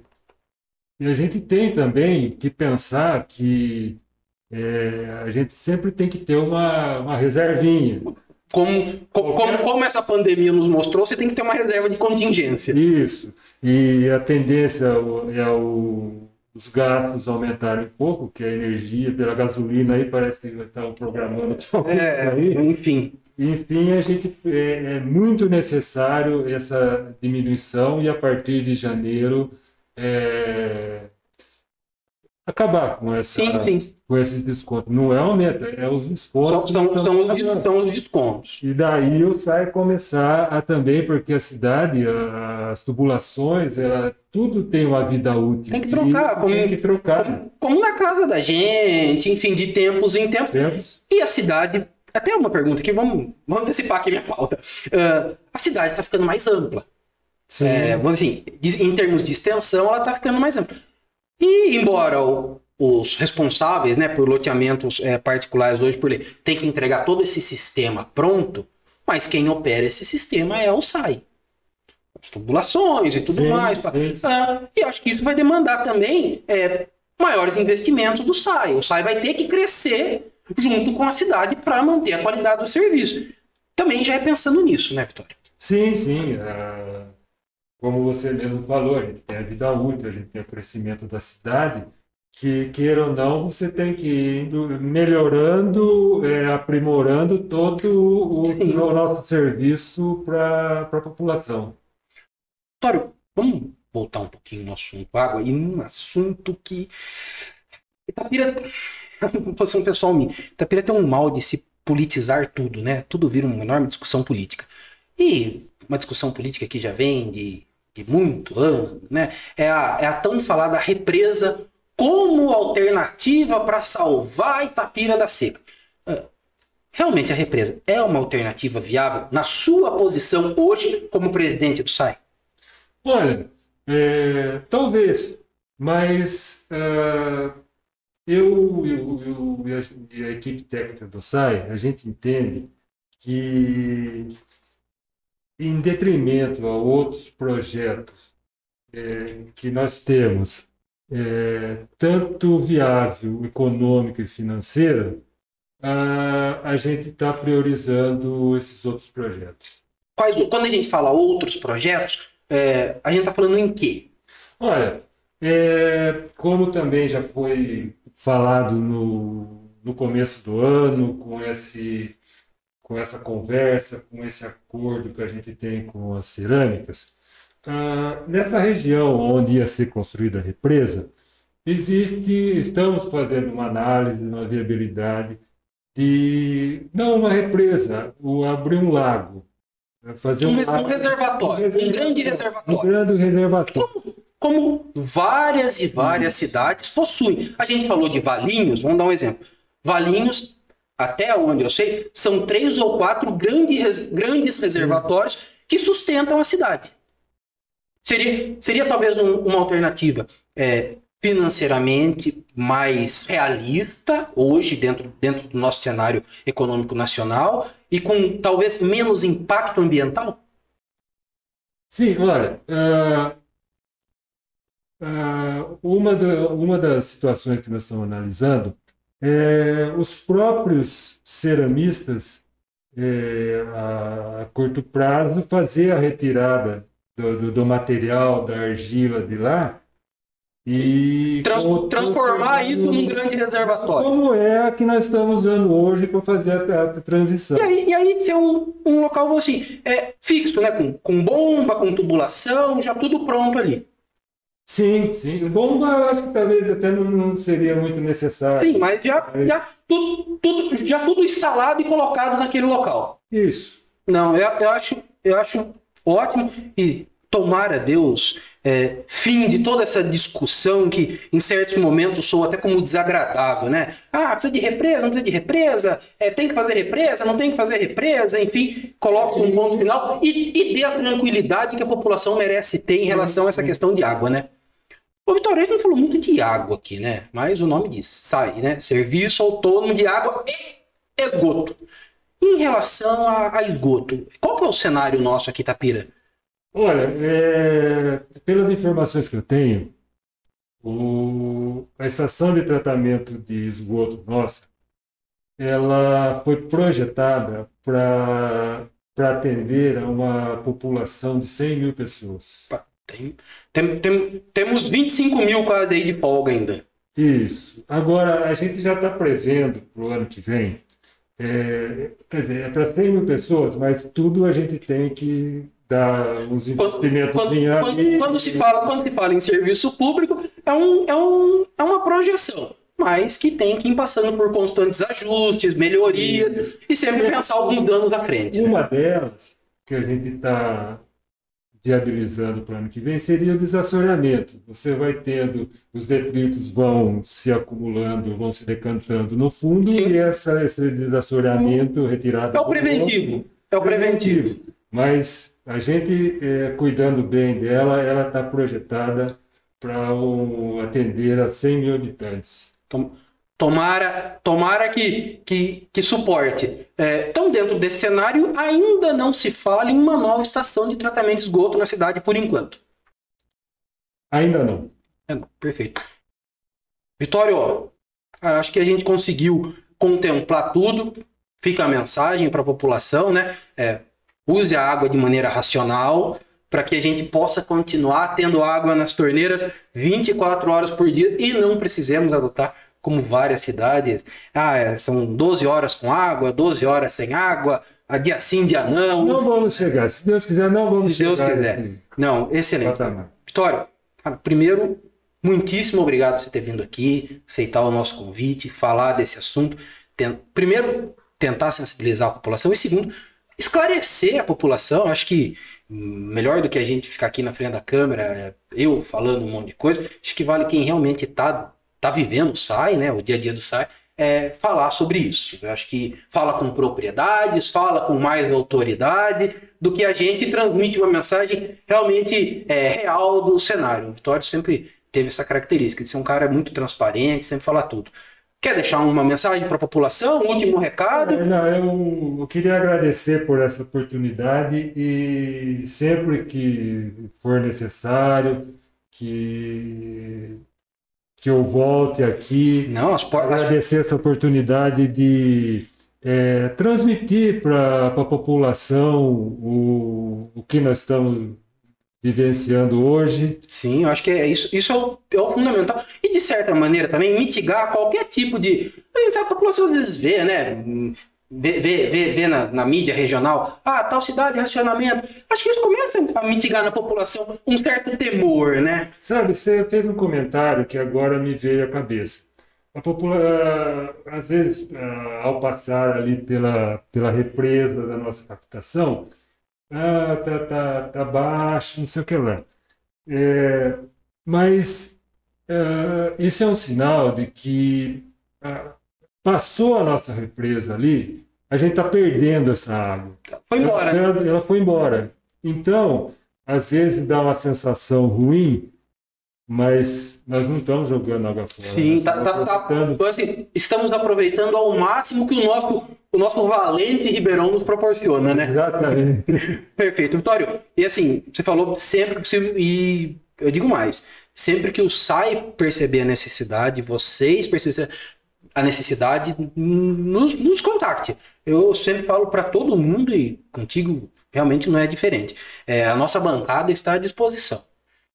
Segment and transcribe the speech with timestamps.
[1.00, 3.98] e a gente tem também que pensar que
[4.51, 8.01] é, a gente sempre tem que ter uma, uma reservinha.
[8.51, 11.97] Como, como, como, como, essa pandemia nos mostrou, você tem que ter uma reserva de
[11.97, 12.71] contingência.
[12.71, 13.33] Isso.
[13.62, 19.95] E a tendência é o, os gastos aumentarem um pouco, que a energia pela gasolina
[19.95, 21.57] aí parece que estão programando.
[21.88, 22.53] É, aí.
[22.53, 23.13] enfim.
[23.38, 29.51] Enfim, a gente é, é, muito necessário essa diminuição e a partir de janeiro
[29.95, 31.01] é,
[32.47, 33.95] acabar com, essa, sim, sim.
[34.07, 34.95] com esses descontos.
[34.95, 36.71] Não é aumento, é os descontos.
[36.71, 38.60] São, são, são, os, são os descontos.
[38.63, 42.05] E daí o SAI começar a também, porque a cidade,
[42.71, 45.73] as tubulações, ela, tudo tem uma vida útil.
[45.73, 46.39] Tem que trocar.
[46.39, 47.25] Como, tem que trocar.
[47.25, 50.51] Como, como, na casa da gente, enfim, de tempos em tempos.
[50.51, 51.03] tempos.
[51.12, 54.57] E a cidade, até uma pergunta aqui, vamos, vamos antecipar aqui minha pauta.
[54.88, 56.86] Uh, a cidade está ficando mais ampla.
[57.62, 60.75] É, assim, em termos de extensão, ela está ficando mais ampla.
[61.39, 66.65] E embora o, os responsáveis né, por loteamentos é, particulares hoje por lei tem que
[66.65, 68.65] entregar todo esse sistema pronto,
[69.06, 71.21] mas quem opera esse sistema é o SAI.
[72.21, 73.80] As tubulações e tudo sim, mais.
[73.82, 74.28] Sim, sim.
[74.28, 76.88] Ah, e acho que isso vai demandar também é,
[77.19, 78.73] maiores investimentos do SAI.
[78.73, 82.67] O SAI vai ter que crescer junto com a cidade para manter a qualidade do
[82.67, 83.28] serviço.
[83.76, 85.36] Também já é pensando nisso, né, Vitória?
[85.60, 86.34] Sim, sim.
[86.36, 87.16] Uh
[87.80, 91.06] como você mesmo falou, a gente tem a vida útil, a gente tem o crescimento
[91.08, 91.86] da cidade,
[92.32, 98.94] que, queira ou não, você tem que ir indo, melhorando, é, aprimorando todo o, o
[98.94, 101.76] nosso serviço para a população.
[102.80, 106.90] Tório, vamos voltar um pouquinho no assunto água e num assunto que
[108.08, 108.56] Itapira,
[109.58, 113.02] posição pessoal minha, Itapira tem um mal de se politizar tudo, né?
[113.04, 114.66] Tudo vira uma enorme discussão política.
[115.18, 117.66] E uma discussão política que já vem de
[118.03, 119.33] de muito ano, né?
[119.55, 125.60] É a, é a tão falada represa como alternativa para salvar Itapira da seca.
[126.05, 126.23] É,
[126.91, 132.17] realmente a represa é uma alternativa viável na sua posição hoje como presidente do SAI?
[133.03, 133.49] Olha,
[133.88, 135.38] é, talvez,
[135.77, 137.51] mas uh,
[138.27, 139.63] eu, eu, eu,
[140.12, 142.69] e a equipe técnica do SAI, a gente entende
[143.19, 144.38] que
[145.60, 148.36] em detrimento a outros projetos
[148.93, 150.67] é, que nós temos,
[151.12, 155.17] é, tanto viável, econômico e financeira,
[155.82, 159.84] a, a gente está priorizando esses outros projetos.
[160.15, 164.10] Quais, quando a gente fala outros projetos, é, a gente está falando em quê?
[164.60, 165.04] Olha,
[165.41, 172.16] é, como também já foi falado no, no começo do ano, com esse
[172.88, 177.12] com essa conversa, com esse acordo que a gente tem com as cerâmicas,
[177.65, 181.10] ah, nessa região onde ia ser construída a represa,
[181.65, 185.38] existe, estamos fazendo uma análise, uma viabilidade
[185.93, 189.45] de não uma represa, o abrir um lago
[190.15, 192.82] fazer Um, um, res- um reservatório, um grande um reservatório.
[192.82, 194.15] grande reservatório.
[194.39, 197.54] como várias e várias cidades possuem.
[197.58, 199.45] A gente falou de Valinhos, vamos dar um exemplo.
[199.84, 200.57] Valinhos,
[200.97, 206.91] até onde eu sei, são três ou quatro grandes, grandes reservatórios que sustentam a cidade.
[208.03, 215.81] Seria, seria talvez um- uma alternativa é, financeiramente mais realista hoje dentro, dentro do nosso
[215.81, 220.39] cenário econômico nacional e com talvez menos impacto ambiental?
[221.89, 223.38] Sim, olha, ah,
[225.01, 228.77] ah, uma, da- uma das situações que nós estamos analisando
[229.21, 232.43] é os próprios ceramistas,
[232.95, 239.36] é, a, a curto prazo, fazer a retirada do, do- do material, da argila de
[239.38, 239.82] lá
[240.65, 244.10] e Trans- co- transformar isso num grande reservatório.
[244.10, 247.58] como é a que nós estamos usando hoje para fazer a, a transição.
[247.58, 250.71] E aí, e aí ser um, um local assim, é, fixo, né?
[250.71, 253.88] Com, com bomba, com tubulação, já tudo pronto ali.
[254.69, 255.47] Sim, sim.
[255.47, 258.69] Bomba, eu acho que talvez até não, não seria muito necessário.
[258.69, 263.21] Sim, mas já, já, tudo, tudo, já tudo instalado e colocado naquele local.
[263.32, 263.88] Isso.
[264.06, 265.73] Não, eu, eu, acho, eu acho
[266.06, 272.47] ótimo e tomara Deus é, fim de toda essa discussão que em certos momentos soa
[272.47, 273.95] até como desagradável, né?
[274.12, 277.51] Ah, precisa de represa, não precisa de represa, é, tem que fazer represa, não tem
[277.51, 281.86] que fazer represa, enfim, coloque um ponto final e, e dê a tranquilidade que a
[281.86, 284.49] população merece ter em relação a essa questão de água, né?
[285.28, 287.28] O gente não falou muito de água aqui, né?
[287.34, 288.80] Mas o nome diz, sai, né?
[288.80, 291.76] Serviço autônomo de água e esgoto.
[292.44, 296.10] Em relação a, a esgoto, qual que é o cenário nosso aqui, Tapira?
[296.74, 299.94] Olha, é, pelas informações que eu tenho,
[300.84, 304.68] o- a estação de tratamento de esgoto nossa,
[305.58, 312.68] ela foi projetada para para atender a uma população de 100 mil pessoas.
[313.08, 313.36] Tem,
[313.74, 316.86] tem- tem- temos 25 mil quase aí de folga ainda.
[317.17, 317.84] Isso.
[317.88, 320.82] Agora, a gente já está prevendo para o ano que vem,
[321.39, 326.38] é, quer dizer, é para 100 mil pessoas, mas tudo a gente tem que dar
[326.52, 327.65] uns investimentos Quando, ali.
[327.80, 331.84] quando- quando se fala, quando se fala em serviço público, é, um, é, um, é
[331.84, 337.56] uma projeção, mas que tem que ir passando por constantes ajustes, melhorias e sempre pensar
[337.56, 338.60] alguns anos à frente.
[338.60, 338.67] né?
[338.67, 341.00] Uma delas, que a gente está
[341.88, 344.62] viabilizando para o ano que vem, seria o desassoreamento.
[344.67, 350.08] Você vai tendo, os detritos vão se acumulando, vão se decantando no fundo, Sim.
[350.10, 353.45] e essa, esse desassoreamento retirado É o do preventivo.
[353.71, 354.60] É o preventivo.
[354.91, 359.38] Mas a gente, eh, cuidando bem dela, ela está projetada
[359.80, 360.10] para
[360.84, 362.71] atender a 100 mil habitantes.
[362.89, 363.12] Tom-
[363.58, 366.88] Tomara, tomara que, que, que suporte.
[366.96, 371.38] É, então, dentro desse cenário, ainda não se fala em uma nova estação de tratamento
[371.38, 372.80] de esgoto na cidade por enquanto.
[374.30, 374.91] Ainda não.
[375.28, 376.02] É, não, perfeito.
[377.20, 377.91] Vitório,
[378.39, 381.13] acho que a gente conseguiu contemplar tudo.
[381.60, 383.58] Fica a mensagem para a população, né?
[383.76, 384.02] É,
[384.46, 386.39] use a água de maneira racional
[386.70, 391.54] para que a gente possa continuar tendo água nas torneiras 24 horas por dia e
[391.54, 392.76] não precisemos adotar
[393.08, 394.26] como várias cidades.
[394.54, 398.84] Ah, é, são 12 horas com água, 12 horas sem água, a dia sim, dia
[398.84, 399.26] não.
[399.26, 400.10] Não vamos chegar.
[400.10, 401.56] Se Deus quiser, não vamos Se Deus chegar.
[401.56, 401.78] quiser.
[401.80, 402.98] nesse Não, excelente.
[402.98, 403.32] patamar.
[403.46, 403.88] Vitório,
[404.22, 405.02] cara, primeiro,
[405.41, 409.78] muitíssimo obrigado por você ter vindo aqui, aceitar o nosso convite, falar desse assunto.
[410.54, 413.13] Primeiro, tentar sensibilizar a população, e segundo,
[413.58, 415.06] esclarecer a população.
[415.08, 415.58] Acho que
[415.89, 419.67] melhor do que a gente ficar aqui na frente da câmera, eu falando um monte
[419.67, 423.36] de coisa, acho que vale quem realmente está tá vivendo o SAI, né, o dia
[423.36, 425.57] a dia do SAI, é, falar sobre isso.
[425.62, 430.97] Eu acho que fala com propriedades, fala com mais autoridade do que a gente transmite
[430.97, 434.10] uma mensagem realmente é, real do cenário.
[434.10, 438.12] O Vitório sempre teve essa característica de ser um cara muito transparente, sempre falar tudo.
[438.60, 440.41] Quer deixar uma mensagem para a população?
[440.41, 441.36] Um último recado?
[441.36, 448.73] É, não, eu, eu queria agradecer por essa oportunidade e sempre que for necessário
[449.12, 450.58] que,
[451.40, 453.52] que eu volte aqui, Não, as portas.
[453.54, 455.85] agradecer essa oportunidade de
[456.23, 461.56] é, transmitir para a população o, o que nós estamos
[462.23, 463.60] vivenciando hoje.
[463.67, 466.04] Sim, eu acho que é isso, isso é o, é o fundamental.
[466.23, 468.92] E de certa maneira também mitigar qualquer tipo de.
[469.15, 470.83] A gente sabe, a população às vezes vê, né?
[471.50, 475.27] Vê, vê, vê, vê na, na mídia regional, ah, tal cidade, racionamento.
[475.50, 479.12] Acho que isso começa a mitigar na população um certo temor, né?
[479.19, 482.45] Sabe, você fez um comentário que agora me veio à cabeça.
[482.93, 483.37] A popula...
[484.25, 489.29] Às vezes, ah, ao passar ali pela, pela represa da nossa captação,
[489.91, 492.63] ah, tá, tá, tá baixo, não sei o que lá.
[493.27, 494.00] É,
[494.45, 495.17] mas
[495.69, 498.23] uh, isso é um sinal de que
[499.48, 503.31] passou a nossa represa ali, a gente está perdendo essa água.
[503.69, 504.10] Foi embora.
[504.12, 505.31] Ela, ela, foi embora.
[505.63, 506.33] Então,
[506.65, 508.91] às vezes dá uma sensação ruim,
[509.65, 511.81] mas nós não estamos jogando água fora.
[511.81, 516.67] Sim, tá, tá, tá, então, assim, estamos aproveitando ao máximo que o nosso, o nosso
[516.67, 518.69] valente Ribeirão nos proporciona, né?
[518.69, 519.43] Exatamente.
[519.95, 520.35] Perfeito.
[520.35, 525.10] Vitório, e assim, você falou sempre que possível, e eu digo mais, sempre que o
[525.10, 528.13] SAI perceber a necessidade, vocês perceberem
[528.78, 531.36] a necessidade, nos, nos contacte.
[531.65, 535.56] Eu sempre falo para todo mundo e contigo realmente não é diferente.
[535.88, 537.84] É, a nossa bancada está à disposição.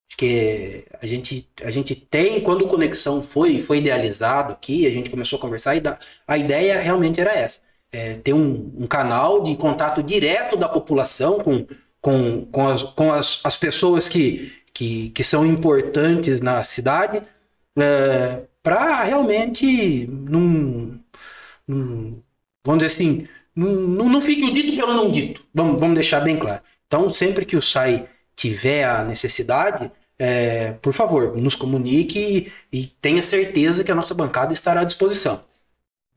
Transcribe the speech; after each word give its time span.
Acho 0.09 0.17
que 0.17 0.85
a 1.01 1.07
gente, 1.07 1.49
a 1.63 1.71
gente 1.71 1.95
tem, 1.95 2.41
quando 2.41 2.67
Conexão 2.67 3.23
foi, 3.23 3.61
foi 3.61 3.79
idealizado 3.79 4.53
aqui, 4.53 4.85
a 4.85 4.91
gente 4.91 5.11
começou 5.11 5.39
a 5.39 5.43
conversar, 5.43 5.77
e 5.77 5.83
a 6.27 6.37
ideia 6.37 6.81
realmente 6.81 7.21
era 7.21 7.33
essa. 7.33 7.61
É, 7.93 8.15
ter 8.15 8.33
um, 8.33 8.75
um, 8.77 8.87
canal 8.89 9.45
de 9.45 9.55
contato 9.57 10.03
direto 10.03 10.57
da 10.57 10.69
população 10.69 11.39
com, 11.39 11.65
com, 12.01 12.47
com, 12.47 12.69
as, 12.69 12.83
com 12.83 13.13
as, 13.13 13.41
as 13.45 13.57
pessoas 13.57 14.09
que, 14.09 14.53
que, 14.75 15.11
que 15.11 15.23
são 15.23 15.47
importantes 15.47 16.41
na 16.41 16.65
cidade, 16.65 17.23
é, 17.79 18.43
para 18.63 19.05
realmente 19.05 20.07
não, 20.07 21.01
vamos 22.65 22.83
dizer 22.83 22.87
assim, 22.87 23.29
não, 23.55 24.09
não, 24.09 24.21
fique 24.21 24.45
o 24.45 24.53
dito 24.53 24.77
pelo 24.77 24.95
não 24.95 25.11
dito. 25.11 25.45
Vamos, 25.53 25.81
vamos 25.81 25.95
deixar 25.95 26.21
bem 26.21 26.39
claro. 26.39 26.63
Então, 26.87 27.13
sempre 27.13 27.45
que 27.45 27.57
o 27.57 27.63
SAI 27.63 28.09
tiver 28.35 28.85
a 28.85 29.05
necessidade, 29.05 29.91
é, 30.19 30.73
por 30.81 30.93
favor, 30.93 31.37
nos 31.37 31.55
comunique 31.55 32.53
e, 32.73 32.81
e, 32.81 32.87
tenha 33.01 33.23
certeza 33.23 33.83
que 33.83 33.93
a 33.93 33.95
nossa 33.95 34.15
bancada 34.15 34.53
estará 34.53 34.81
à 34.81 34.85
disposição. 34.85 35.43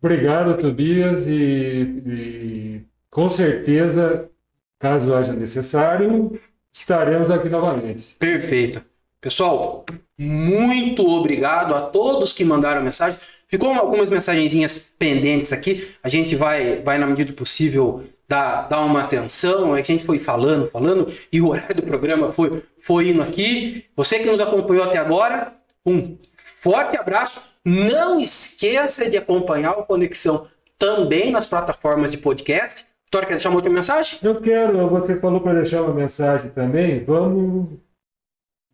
Obrigado, 0.01 0.57
Tobias, 0.57 1.25
e, 1.25 2.03
e 2.05 2.81
com 3.09 3.27
certeza, 3.27 4.29
caso 4.77 5.13
haja 5.13 5.33
necessário, 5.33 6.39
estaremos 6.71 7.31
aqui 7.31 7.49
novamente. 7.49 8.15
Perfeito. 8.19 8.83
Pessoal, 9.25 9.83
muito 10.19 11.03
obrigado 11.09 11.73
a 11.73 11.81
todos 11.81 12.31
que 12.31 12.45
mandaram 12.45 12.83
mensagem. 12.83 13.19
Ficou 13.47 13.73
algumas 13.73 14.07
mensagenzinhas 14.07 14.95
pendentes 14.99 15.51
aqui. 15.51 15.95
A 16.03 16.07
gente 16.07 16.35
vai, 16.35 16.83
vai 16.83 16.99
na 16.99 17.07
medida 17.07 17.31
do 17.31 17.35
possível, 17.35 18.03
dar, 18.29 18.67
dar 18.67 18.81
uma 18.81 19.01
atenção. 19.01 19.75
É 19.75 19.79
a 19.79 19.83
gente 19.83 20.05
foi 20.05 20.19
falando, 20.19 20.69
falando, 20.69 21.11
e 21.31 21.41
o 21.41 21.47
horário 21.47 21.77
do 21.77 21.81
programa 21.81 22.33
foi, 22.33 22.61
foi 22.79 23.09
indo 23.09 23.23
aqui. 23.23 23.85
Você 23.95 24.19
que 24.19 24.29
nos 24.29 24.39
acompanhou 24.39 24.83
até 24.83 24.99
agora, 24.99 25.55
um 25.83 26.19
forte 26.61 26.95
abraço. 26.95 27.41
Não 27.65 28.19
esqueça 28.19 29.09
de 29.09 29.17
acompanhar 29.17 29.71
o 29.71 29.85
Conexão 29.85 30.47
também 30.77 31.31
nas 31.31 31.47
plataformas 31.47 32.11
de 32.11 32.19
podcast. 32.19 32.85
Vitória, 33.05 33.27
quer 33.27 33.33
deixar 33.33 33.49
uma 33.49 33.55
outra 33.55 33.71
mensagem? 33.71 34.19
Eu 34.21 34.39
quero. 34.39 34.87
Você 34.87 35.19
falou 35.19 35.41
para 35.41 35.55
deixar 35.55 35.81
uma 35.81 35.95
mensagem 35.95 36.51
também. 36.51 37.03
Vamos 37.03 37.84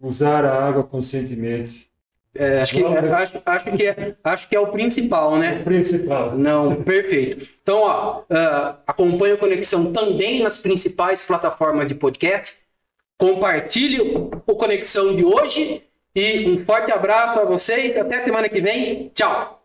usar 0.01 0.45
a 0.45 0.67
água 0.67 0.83
conscientemente. 0.83 1.89
É, 2.33 2.61
acho, 2.61 2.73
que, 2.73 2.85
acho, 2.85 3.41
acho, 3.45 3.71
que 3.75 3.87
é, 3.87 4.15
acho 4.23 4.49
que 4.49 4.55
é 4.55 4.59
o 4.59 4.67
principal, 4.67 5.37
né? 5.37 5.59
O 5.61 5.63
principal. 5.65 6.37
Não, 6.37 6.75
perfeito. 6.81 7.45
Então, 7.61 7.81
ó, 7.81 8.19
uh, 8.21 8.77
acompanhe 8.87 9.33
a 9.33 9.37
Conexão 9.37 9.91
também 9.91 10.41
nas 10.41 10.57
principais 10.57 11.25
plataformas 11.25 11.87
de 11.87 11.95
podcast. 11.95 12.57
Compartilhe 13.17 13.99
o 14.47 14.55
Conexão 14.55 15.15
de 15.15 15.25
hoje. 15.25 15.83
E 16.15 16.49
um 16.49 16.65
forte 16.65 16.91
abraço 16.91 17.39
a 17.39 17.45
vocês. 17.45 17.95
Até 17.95 18.19
semana 18.19 18.49
que 18.49 18.61
vem. 18.61 19.11
Tchau. 19.13 19.61